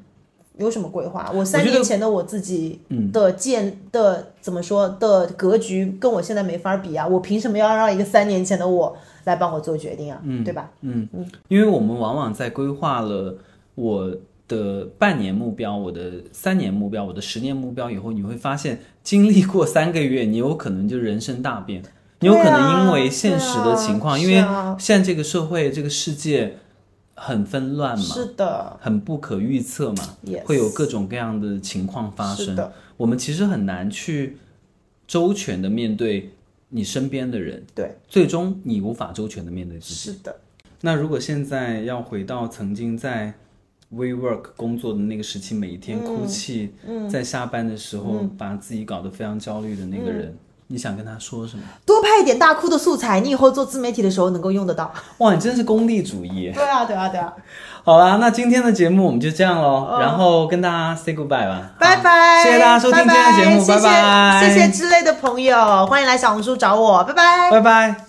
[0.58, 1.32] 有什么规划？
[1.34, 2.80] 我三年前的我自己
[3.12, 7.08] 的建的怎么说的格局跟我现在没法比啊！
[7.08, 8.95] 我凭什么要让一个三年前的我
[9.26, 10.20] 来帮我做决定啊？
[10.24, 10.72] 嗯对吧？
[10.82, 13.38] 嗯嗯因为我们往往在规划了
[13.76, 14.16] 我
[14.47, 21.82] 的半年目标、我的三年目标、我的十年目标以后，你会发现，经历过三个月，你有可能就人生大变。
[22.20, 24.36] 你有可能因为现实的情况，因为
[24.78, 26.58] 现在这个社会、这个世界
[27.16, 32.55] 很纷乱嘛，是的，很不可预测嘛 Yes 会有各种各样的情况发生。
[32.55, 34.38] 的，我们其实很难去
[35.07, 36.32] 周全的面对
[36.70, 40.11] 你身边的人，对，最终你无法周全的面对自己。
[40.11, 40.36] 是的，
[40.82, 43.34] 那如果现在要回到曾经在
[43.93, 46.72] WeWork 工作的那个时期，每一天哭泣，
[47.09, 50.36] 在下班的时候把自己搞得非常焦虑的那个人，
[50.68, 51.63] 你想跟他说什么？
[51.86, 54.91] 多拍一点大哭的素材，你以后做自媒体的时候能够用得到。
[55.20, 56.51] 哇，你真是功利主义。
[56.53, 57.32] 对啊，对啊，对啊。
[57.84, 68.05] 好啦，那今天的节目我们就这样喽，然后跟大家 say goodbye 吧，拜拜，谢谢大家收听今天的节目，拜拜，谢谢之类的朋友，欢迎来小红书找我，拜拜，拜拜。